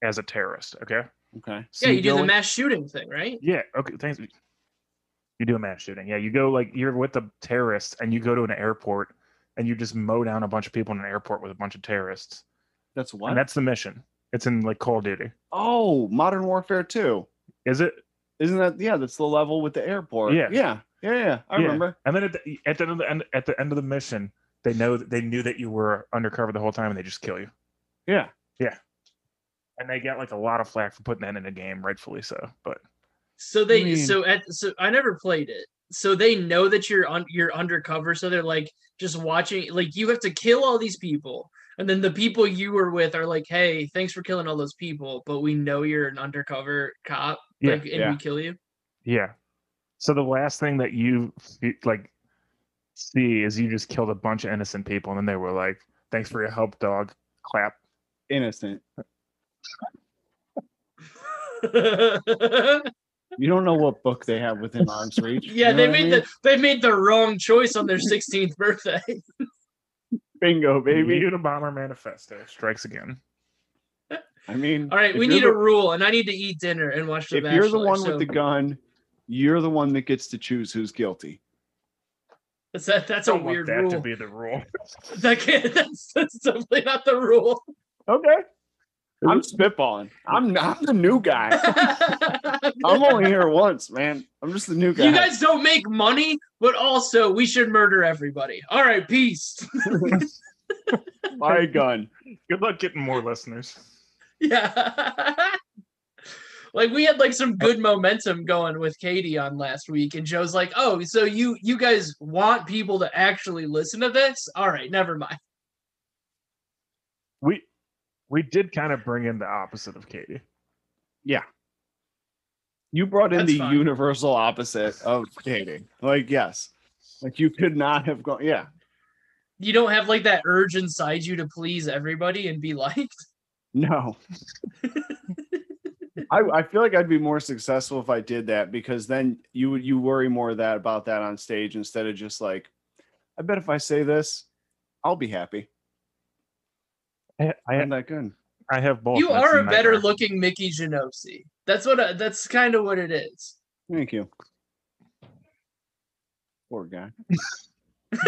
[0.02, 0.76] as a terrorist.
[0.82, 1.02] Okay.
[1.38, 1.66] Okay.
[1.72, 3.38] So Yeah, you do the in- mass shooting thing, right?
[3.42, 3.62] Yeah.
[3.76, 3.94] Okay.
[3.98, 4.20] Thanks.
[4.20, 6.06] You do a mass shooting.
[6.06, 6.16] Yeah.
[6.16, 9.14] You go like you're with the terrorists and you go to an airport
[9.56, 11.74] and you just mow down a bunch of people in an airport with a bunch
[11.74, 12.44] of terrorists.
[12.96, 13.28] That's what.
[13.30, 14.02] And that's the mission.
[14.32, 15.30] It's in like Call of Duty.
[15.52, 17.26] oh, Modern Warfare 2.
[17.66, 17.94] Is it?
[18.40, 18.80] Isn't that?
[18.80, 20.34] Yeah, that's the level with the airport.
[20.34, 20.48] Yeah.
[20.50, 20.78] Yeah.
[21.02, 21.12] Yeah.
[21.16, 21.38] Yeah.
[21.48, 21.62] I Yeah.
[21.64, 21.96] remember.
[22.04, 23.82] And then at the, at the end of the end at the end of the
[23.82, 24.32] mission,
[24.64, 27.20] they know that they knew that you were undercover the whole time and they just
[27.22, 27.48] kill you.
[28.06, 28.28] Yeah.
[28.58, 28.76] Yeah.
[29.78, 32.22] And they get like a lot of flack for putting that in a game, rightfully
[32.22, 32.36] so.
[32.64, 32.78] But
[33.36, 35.66] So they mean- so at so I never played it.
[35.92, 38.14] So they know that you're un, you're undercover.
[38.14, 39.72] So they're like just watching.
[39.72, 43.14] Like you have to kill all these people, and then the people you were with
[43.14, 46.92] are like, "Hey, thanks for killing all those people, but we know you're an undercover
[47.04, 47.38] cop.
[47.60, 48.10] Yeah, like, and yeah.
[48.10, 48.56] we kill you."
[49.04, 49.30] yeah.
[49.98, 52.10] So the last thing that you fe- like
[52.94, 55.78] see is you just killed a bunch of innocent people, and then they were like,
[56.10, 57.12] "Thanks for your help, dog."
[57.42, 57.74] Clap.
[58.30, 58.82] Innocent.
[63.38, 65.46] yeah, You don't know what book they have within arm's reach.
[65.46, 66.10] you know they what I made mean?
[66.10, 69.00] the they made the wrong choice on their 16th birthday.
[70.40, 71.08] bingo, Baby, mm-hmm.
[71.08, 71.26] baby.
[71.26, 73.18] Unabomber Manifesto strikes again.
[74.46, 76.90] I mean, All right, we need the- a rule, and I need to eat dinner
[76.90, 78.76] and watch The If you're the one so with the gun,
[79.26, 81.40] you're the one that gets to choose who's guilty.
[82.74, 83.90] that's that, that's a Don't want weird that rule.
[83.92, 84.62] to be the rule.
[85.20, 87.62] That can't, that's, that's definitely not the rule.
[88.06, 88.36] Okay.
[89.28, 90.10] I'm spitballing.
[90.26, 91.50] I'm not I'm the new guy.
[92.84, 94.26] I'm only here once, man.
[94.42, 95.04] I'm just the new guy.
[95.04, 98.60] you guys don't make money, but also we should murder everybody.
[98.70, 99.66] All right, peace.
[101.38, 102.10] buy a gun.
[102.50, 103.78] Good luck getting more listeners.
[104.40, 105.34] yeah.
[106.74, 110.54] like we had like some good momentum going with Katie on last week, and Joe's
[110.54, 114.48] like, "Oh, so you you guys want people to actually listen to this?
[114.54, 115.38] All right, never mind."
[118.28, 120.40] We we did kind of bring in the opposite of Katie.
[121.24, 121.42] Yeah.
[122.92, 123.76] You brought in That's the fine.
[123.76, 125.88] universal opposite of dating.
[126.00, 126.70] Like, yes.
[127.22, 128.44] Like you could not have gone.
[128.44, 128.66] Yeah.
[129.58, 133.16] You don't have like that urge inside you to please everybody and be liked.
[133.72, 134.16] No.
[136.30, 139.70] I, I feel like I'd be more successful if I did that because then you
[139.72, 142.68] would you worry more that about that on stage instead of just like,
[143.38, 144.44] I bet if I say this,
[145.02, 145.68] I'll be happy.
[147.40, 148.32] I, I, Isn't that good?
[148.70, 149.18] I have both.
[149.18, 150.10] You and are a better nightmare.
[150.10, 151.44] looking Mickey Genosi.
[151.66, 152.00] That's what.
[152.00, 153.56] I, that's kind of what it is.
[153.92, 154.28] Thank you.
[156.70, 157.10] Poor guy.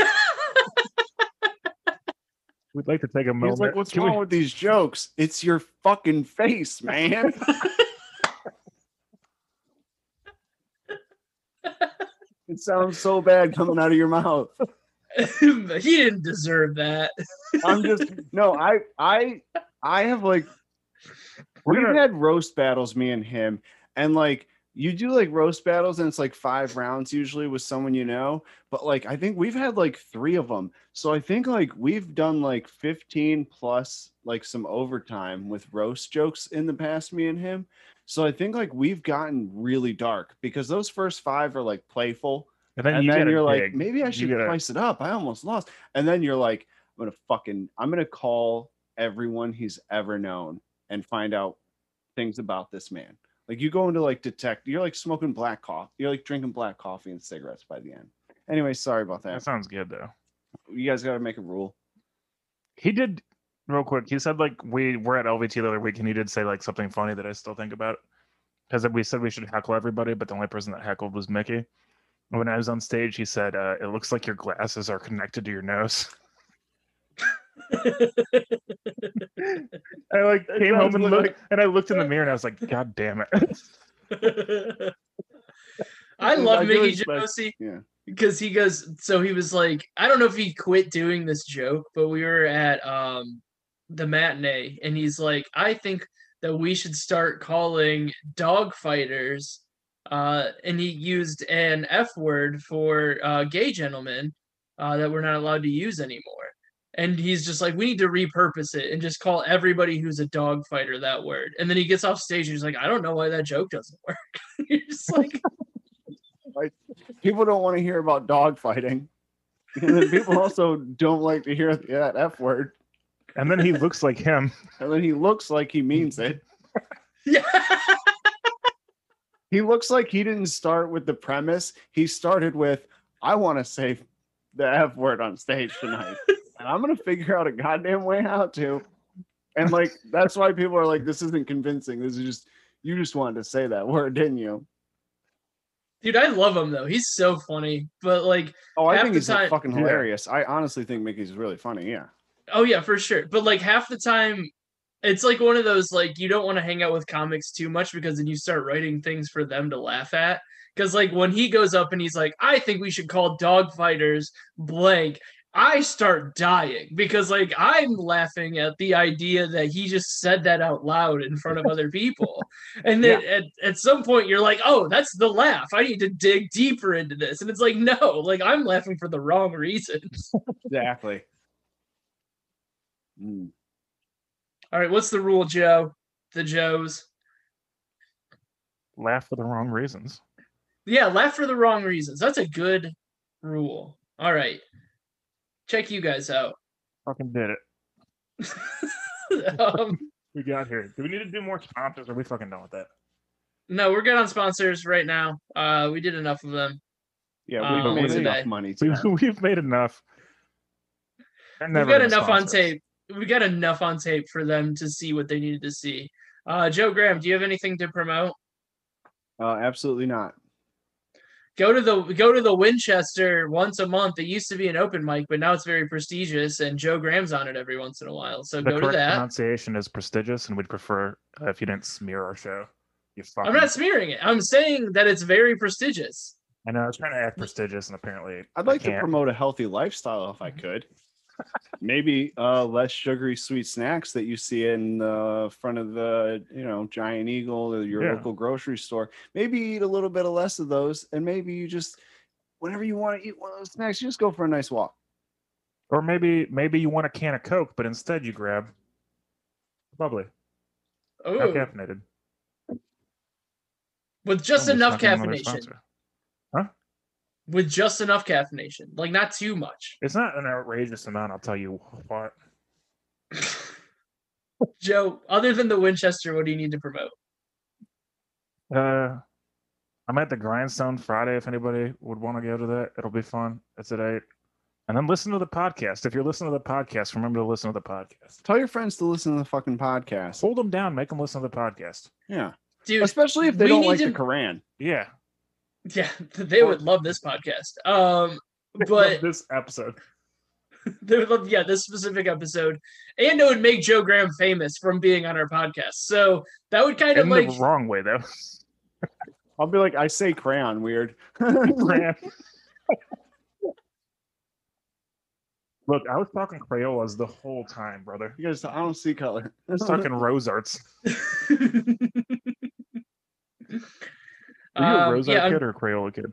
[2.75, 3.53] We'd like to take a moment.
[3.53, 5.09] He's like, "What's Can wrong we- with these jokes?
[5.17, 7.33] It's your fucking face, man."
[12.49, 14.49] it sounds so bad coming out of your mouth.
[15.41, 17.11] he didn't deserve that.
[17.65, 18.55] I'm just no.
[18.57, 19.41] I I
[19.83, 20.47] I have like
[21.65, 23.61] We're we've gonna- had roast battles, me and him,
[23.97, 27.95] and like you do like roast battles, and it's like five rounds usually with someone
[27.95, 28.45] you know.
[28.71, 32.15] But like I think we've had like three of them, so I think like we've
[32.15, 37.39] done like 15 plus like some overtime with roast jokes in the past, me and
[37.39, 37.67] him.
[38.05, 42.49] So I think like we've gotten really dark because those first five are like playful,
[42.77, 43.75] and then, and you then you're like, gig.
[43.75, 45.01] maybe I should spice it up.
[45.01, 45.71] I almost lost.
[45.95, 46.67] And then you're like,
[46.99, 50.61] I'm gonna fucking, I'm gonna call everyone he's ever known
[50.91, 51.57] and find out
[52.17, 53.17] things about this man.
[53.49, 56.79] Like you go into like detect, you're like smoking black coffee, you're like drinking black
[56.79, 58.09] coffee and cigarettes by the end.
[58.51, 59.43] Anyway, sorry about That that.
[59.43, 60.09] sounds good though.
[60.69, 61.75] You guys got to make a rule.
[62.77, 63.23] He did
[63.69, 64.09] real quick.
[64.09, 66.63] He said like we were at LVT the other week, and he did say like
[66.63, 67.99] something funny that I still think about.
[68.69, 71.65] Because we said we should heckle everybody, but the only person that heckled was Mickey.
[72.33, 74.99] And When I was on stage, he said, uh, "It looks like your glasses are
[74.99, 76.09] connected to your nose."
[77.73, 77.81] I
[80.23, 82.35] like That came home and looked, like- and I looked in the mirror and I
[82.35, 83.59] was like, "God damn it!"
[86.19, 87.79] I love I do Mickey expect- Genosi yeah.
[88.07, 88.89] because he goes.
[89.05, 92.25] So he was like, I don't know if he quit doing this joke, but we
[92.25, 93.43] were at um
[93.91, 96.07] the matinee, and he's like, I think
[96.43, 99.61] that we should start calling dog fighters.
[100.11, 104.33] Uh, and he used an F word for uh, gay gentlemen
[104.79, 106.23] uh, that we're not allowed to use anymore.
[106.99, 110.27] And he's just like, we need to repurpose it and just call everybody who's a
[110.27, 111.53] dog fighter that word.
[111.59, 113.69] And then he gets off stage and he's like, I don't know why that joke
[113.71, 114.17] doesn't work.
[114.71, 115.41] You're just like,
[117.23, 119.09] People don't want to hear about dog fighting.
[119.83, 122.73] And then people also don't like to hear that F word.
[123.37, 124.51] And then he looks like him.
[124.81, 126.41] And then he looks like he means it.
[127.27, 127.43] yeah.
[129.51, 131.73] He looks like he didn't start with the premise.
[131.93, 132.87] He started with,
[133.23, 133.99] I want to say
[134.55, 136.17] the F word on stage tonight.
[136.29, 138.83] and I'm going to figure out a goddamn way how to.
[139.57, 142.01] And like, that's why people are like, this isn't convincing.
[142.01, 142.49] This is just,
[142.83, 144.67] you just wanted to say that word, didn't you?
[146.03, 146.87] Dude, I love him though.
[146.87, 147.89] He's so funny.
[148.03, 149.79] But like, Oh, I think he's time- fucking Yeah.
[149.79, 150.29] hilarious.
[150.29, 151.91] I honestly think Mickey's really funny.
[151.91, 152.07] Yeah.
[152.53, 153.27] oh yeah, for sure.
[153.27, 154.49] But like half the time,
[155.03, 157.69] it's like one of those like you don't want to hang out with comics too
[157.69, 160.41] much because then you start writing things for them to laugh at.
[160.75, 163.73] Because like when he goes up and he's like, I think we should call dog
[163.75, 165.19] fighters blank.
[165.59, 170.61] I start dying because like I'm laughing at the idea that he just said that
[170.61, 172.43] out loud in front of other people.
[172.85, 175.69] And then at, at some point you're like, oh, that's the laugh.
[175.73, 177.41] I need to dig deeper into this.
[177.41, 180.31] And it's like, no, like I'm laughing for the wrong reasons.
[180.67, 181.23] Exactly.
[183.23, 183.49] Mm.
[184.73, 185.95] All right, what's the rule, Joe?
[186.35, 187.05] The Joes.
[188.97, 190.21] Laugh for the wrong reasons.
[190.87, 192.19] Yeah, laugh for the wrong reasons.
[192.21, 192.93] That's a good
[193.43, 193.99] rule.
[194.19, 194.61] All right.
[195.69, 196.55] Check you guys out.
[197.05, 197.59] Fucking did it.
[199.81, 199.99] um,
[200.35, 200.93] We got here.
[200.95, 202.11] Do we need to do more sponsors?
[202.11, 202.89] Or are we fucking done with that?
[203.71, 205.39] no, we're good on sponsors right now.
[205.57, 206.79] Uh, we did enough of them.
[207.47, 208.21] Yeah, Um, we've made today.
[208.41, 208.69] enough money.
[208.83, 209.01] We, today.
[209.05, 210.03] we've made enough.
[211.59, 212.83] We've got gonna enough on tape.
[213.15, 216.11] We got enough on tape for them to see what they needed to see.
[216.47, 218.33] Uh, Joe Graham, do you have anything to promote?
[219.41, 220.35] Uh, absolutely not.
[221.57, 224.19] Go to the go to the Winchester once a month.
[224.19, 227.33] It used to be an open mic, but now it's very prestigious, and Joe Graham's
[227.33, 228.45] on it every once in a while.
[228.45, 229.13] So The go to that.
[229.15, 232.67] pronunciation is prestigious, and we'd prefer uh, if you didn't smear our show.
[233.17, 233.49] You fucking.
[233.49, 234.19] I'm not smearing it.
[234.21, 236.37] I'm saying that it's very prestigious.
[236.69, 239.33] I know I was trying to act prestigious, and apparently I'd like to promote a
[239.33, 240.85] healthy lifestyle if I could.
[241.81, 246.65] Maybe uh, less sugary sweet snacks that you see in the front of the, you
[246.65, 248.15] know, Giant Eagle or your Yeah.
[248.15, 249.11] local grocery store.
[249.35, 252.01] Maybe eat a little bit of less of those, and maybe you just,
[252.61, 254.71] whenever you want to eat one of those snacks, you just go for a nice
[254.71, 254.95] walk.
[255.91, 258.69] Or maybe maybe you want a can of Coke, but instead you grab
[259.97, 260.25] bubbly,
[261.25, 262.01] not Oh, caffeinated.
[264.25, 265.77] with just enough it's not another caffeination.
[267.47, 267.57] Sponsor.
[267.57, 269.99] With just enough caffeination, like not too much.
[270.03, 271.33] It's not an outrageous amount.
[271.33, 272.33] I'll tell you what.
[274.81, 277.11] Joe, other than the Winchester, what do you need to promote?
[278.75, 279.19] Uh,
[280.09, 281.37] I'm at the Grindstone Friday.
[281.37, 283.61] If anybody would want to go to that, it'll be fun.
[283.79, 284.23] It's at eight.
[284.89, 286.07] And then listen to the podcast.
[286.07, 288.43] If you're listening to the podcast, remember to listen to the podcast.
[288.45, 290.41] Tell your friends to listen to the fucking podcast.
[290.41, 292.09] Hold them down, make them listen to the podcast.
[292.29, 292.53] Yeah.
[292.87, 294.63] Dude, Especially if they don't like to- the Quran.
[294.79, 295.07] Yeah.
[295.95, 297.75] Yeah, they would love this podcast.
[297.85, 298.39] Um,
[298.87, 299.95] but this episode.
[301.03, 302.79] they would love, yeah, this specific episode,
[303.19, 305.95] and it would make Joe Graham famous from being on our podcast.
[305.95, 308.23] So that would kind of In like the wrong way though.
[309.59, 311.15] I'll be like, I say crayon weird.
[311.35, 312.15] Crayon.
[315.89, 318.35] Look, I was talking Crayolas the whole time, brother.
[318.39, 319.55] you guys, I don't see color.
[319.69, 320.81] I was talking Rose Arts.
[324.77, 326.33] Are you a Um, Rose yeah, Art I'm- kid or a Crayola kid?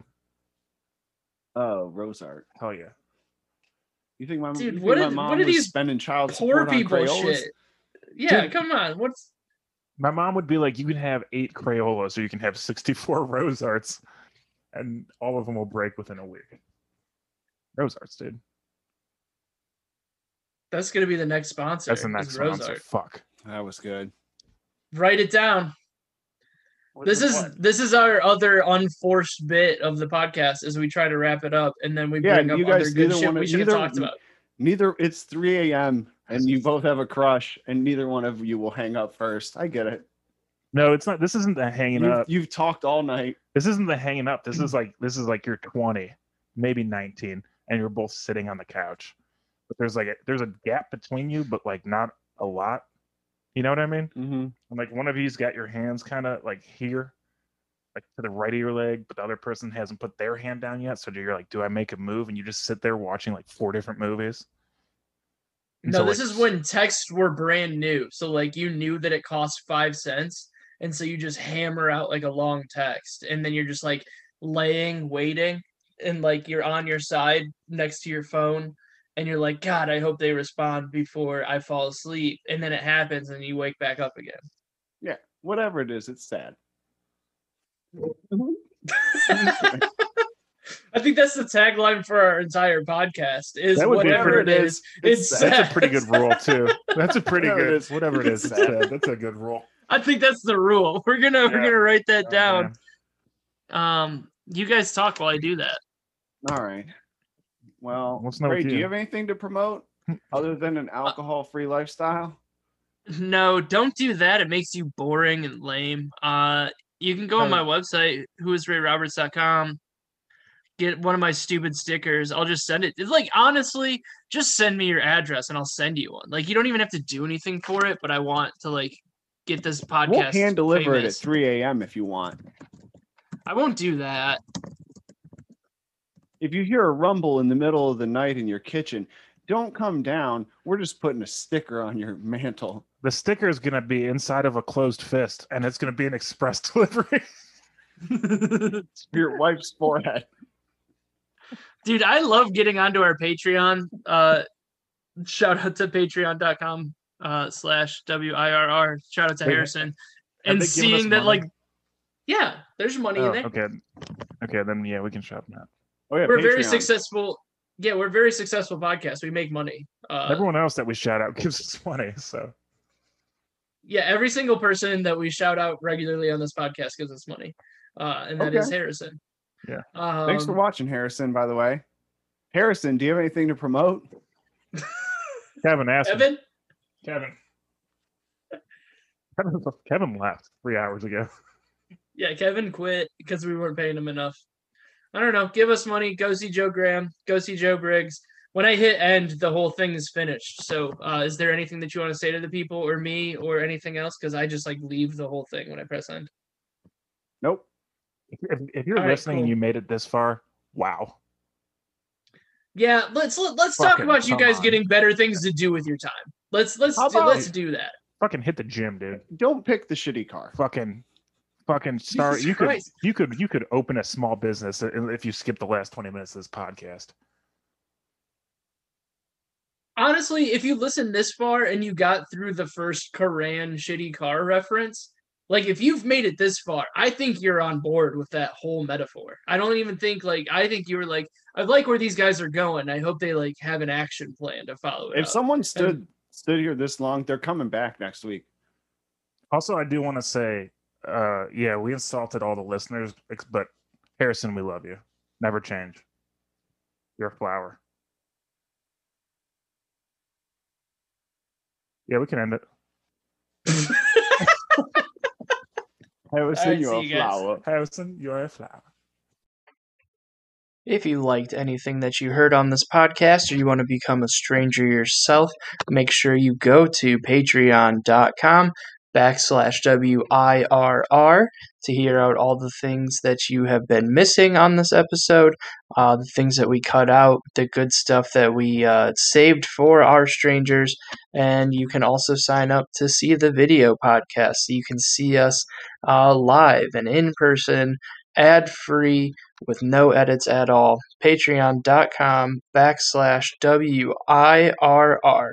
[1.56, 2.48] oh, rose art.
[2.60, 2.90] Hell yeah.
[4.20, 6.00] You think my, you Dude, think what my are- mom what are was these spending
[6.00, 7.22] child poor support on people Crayolas?
[7.36, 7.52] shit.
[8.16, 8.52] Yeah, Dude.
[8.54, 8.98] come on.
[8.98, 9.32] What's
[9.98, 13.26] My mom would be like, you can have eight Crayolas or you can have 64
[13.28, 14.02] Rose Arts,
[14.74, 16.42] and all of them will break within a week.
[17.78, 18.40] Rose Arts, dude.
[20.72, 21.92] that's gonna be the next sponsor?
[21.92, 22.60] That's the is next Rose one.
[22.62, 22.82] So Art.
[22.82, 23.24] fuck.
[23.46, 24.12] That was good.
[24.94, 25.74] Write it down.
[27.04, 27.62] This is What?
[27.62, 31.54] this is our other unforced bit of the podcast as we try to wrap it
[31.54, 33.60] up, and then we Yeah, bring up you other good neither shit wanna- we should
[33.62, 34.14] have talked about.
[34.60, 36.08] Neither it's 3 a.m.
[36.30, 39.58] and you both have a crush, and neither one of you will hang up first.
[39.58, 40.08] I get it.
[40.72, 41.20] No, it's not.
[41.20, 42.30] This isn't the hanging You've, up.
[42.30, 43.38] you've talked all night.
[43.54, 44.44] This isn't the hanging up.
[44.44, 46.14] This is like this is like you're 20,
[46.56, 49.16] maybe 19, and you're both sitting on the couch.
[49.68, 52.10] But there's like a, there's a gap between you, but like not
[52.40, 52.84] a lot.
[53.56, 54.10] You know what I mean?
[54.18, 54.34] Mm-hmm.
[54.34, 57.14] And like one of you's got your hands kind of like here,
[57.96, 60.62] like to the right of your leg, but the other person hasn't put their hand
[60.62, 61.00] down yet.
[61.00, 62.30] So you're like, do I make a move?
[62.30, 64.44] And you just sit there watching like four different movies.
[65.84, 68.98] And No, so, this like, is when texts were brand new, so like you knew
[69.00, 70.50] that it cost five cents,
[70.82, 74.04] and so you just hammer out like a long text, and then you're just like
[74.42, 75.62] laying, waiting,
[76.04, 78.76] and like you're on your side next to your phone,
[79.16, 82.82] and you're like, God, I hope they respond before I fall asleep, and then it
[82.84, 84.40] happens, and you wake back up again.
[85.02, 86.56] Yeah, whatever it is, it's sad.
[90.96, 93.58] I think that's the tagline for our entire podcast.
[93.58, 95.52] Is That would be whatever it is, it's sad.
[95.52, 96.70] that's a pretty good rule too.
[96.96, 98.46] That's a pretty Whatever good is, whatever it is.
[98.46, 98.90] it's It's sad.
[98.90, 99.64] That's a good rule.
[99.90, 101.04] I think that's the rule.
[101.06, 102.74] We're gonna we're gonna write that Oh, down.
[103.72, 103.82] man.
[103.82, 105.80] Um, you guys talk while I do that.
[106.52, 106.86] All right.
[107.84, 108.84] Well, What's not with Ray, do you you?
[108.84, 109.86] have anything to promote
[110.32, 112.40] other than an alcohol-free lifestyle?
[113.20, 114.40] No, don't do that.
[114.40, 116.10] It makes you boring and lame.
[116.24, 116.70] Uh,
[117.00, 119.78] you can go on my website, whoisrayroberts.com,
[120.80, 122.32] get one of my stupid stickers.
[122.32, 122.94] I'll just send it.
[122.98, 124.02] It's like honestly,
[124.32, 126.30] just send me your address and I'll send you one.
[126.30, 128.98] Like you don't even have to do anything for it, but I want to like
[129.46, 130.10] get this podcast.
[130.10, 131.82] We'll hand deliver it at 3 a.m.
[131.82, 132.40] if you want.
[133.46, 134.40] I won't do that.
[136.44, 139.08] If you hear a rumble in the middle of the night in your kitchen,
[139.48, 140.46] don't come down.
[140.66, 142.86] We're just putting a sticker on your mantle.
[143.02, 146.14] The sticker is gonna be inside of a closed fist, and it's gonna be an
[146.14, 147.24] express delivery.
[149.14, 150.26] Your wife's forehead.
[151.86, 153.88] Dude, I love getting onto our Patreon.
[154.06, 154.44] Uh,
[155.26, 158.98] shout out to patreon.com uh, slash WIRR.
[159.10, 159.96] Shout out to Wait, Harrison.
[160.46, 161.42] And they given us seeing that, money?
[161.42, 161.52] like,
[162.28, 163.46] yeah, there's money Oh, in there.
[163.46, 163.68] okay,
[164.44, 165.64] okay, then yeah, we can shop now.
[166.14, 167.40] Oh yeah, we're very successful.
[167.80, 169.24] Yeah, we're a very successful podcast.
[169.24, 169.88] We make money.
[170.10, 172.52] Uh, Everyone else that we shout out gives us money, so
[173.84, 177.56] yeah, every single person that we shout out regularly on this podcast gives us money.
[178.00, 178.76] Uh, and that is Okay.
[178.78, 179.20] Harrison.
[179.68, 179.82] Yeah.
[179.96, 181.34] Um, Thanks for watching, Harrison.
[181.34, 181.82] By the way,
[182.54, 184.08] Harrison, do you have anything to promote?
[185.66, 186.38] Kevin asked me- Evan.
[187.06, 187.32] Kevin.
[189.40, 191.28] Kevin, Kevin left three hours ago.
[192.16, 194.38] Yeah, Kevin quit because we weren't paying him enough.
[195.14, 195.48] I don't know.
[195.48, 196.16] Give us money.
[196.16, 197.12] Go see Joe Graham.
[197.28, 198.22] Go see Joe Briggs.
[198.54, 200.64] When I hit end, the whole thing is finished.
[200.64, 203.36] So, uh, is there anything that you want to say to the people, or me,
[203.36, 204.18] or anything else?
[204.20, 206.30] Because I just like leave the whole thing when I press end.
[207.42, 207.66] Nope.
[208.30, 209.50] If, if, if you're All right, listening and cool.
[209.50, 210.42] you made it this far,
[210.74, 211.16] wow.
[212.76, 214.64] Yeah, let's let, let's talk about you guys on.
[214.64, 216.12] getting better things to do with your time.
[216.52, 217.92] Let's let's do, let's do that.
[218.20, 219.22] Fucking hit the gym, dude.
[219.36, 220.54] Don't pick the shitty car.
[220.58, 221.04] Fucking,
[221.68, 222.36] fucking start.
[222.36, 222.92] Jesus You could, Christ.
[223.04, 226.36] you could, you could open a small business if you skip the last twenty minutes
[226.36, 227.08] of this podcast.
[229.98, 234.44] honestly, if you listen this far and you got through the first Koran shitty car
[234.44, 235.12] reference,
[235.50, 238.84] like if you've made it this far, I think you're on board with that whole
[238.86, 239.38] metaphor.
[239.48, 242.42] I don't even think like I think you were like, I like where these guys
[242.42, 242.90] are going.
[242.90, 245.20] I hope they like have an action plan to follow it.
[245.20, 245.32] If up.
[245.32, 248.46] someone stood stood here this long, they're coming back next week.
[249.52, 250.72] Also, I do want to say,
[251.08, 253.14] uh, yeah, we insulted all the listeners,
[253.52, 253.68] but
[254.20, 254.98] Harrison, we love you.
[255.42, 255.96] Never change.
[257.18, 257.80] You're a flower.
[262.08, 262.62] Yeah, we can end it.
[266.34, 267.60] Harrison, you're a you flower.
[267.66, 268.84] Harrison, you're a flower.
[270.86, 274.22] If you liked anything that you heard on this podcast or you want to become
[274.22, 275.50] a stranger yourself,
[275.90, 278.72] make sure you go to patreon.com
[279.16, 281.48] backslash W-I-R-R
[281.84, 285.54] to hear out all the things that you have been missing on this episode,
[285.98, 290.02] uh, the things that we cut out, the good stuff that we uh, saved for
[290.02, 290.96] our strangers,
[291.34, 295.38] and you can also sign up to see the video podcast so you can see
[295.38, 295.64] us
[296.08, 297.98] uh, live and in person,
[298.36, 299.34] ad-free,
[299.68, 300.98] with no edits at all.
[301.24, 305.52] Patreon.com backslash W I R R.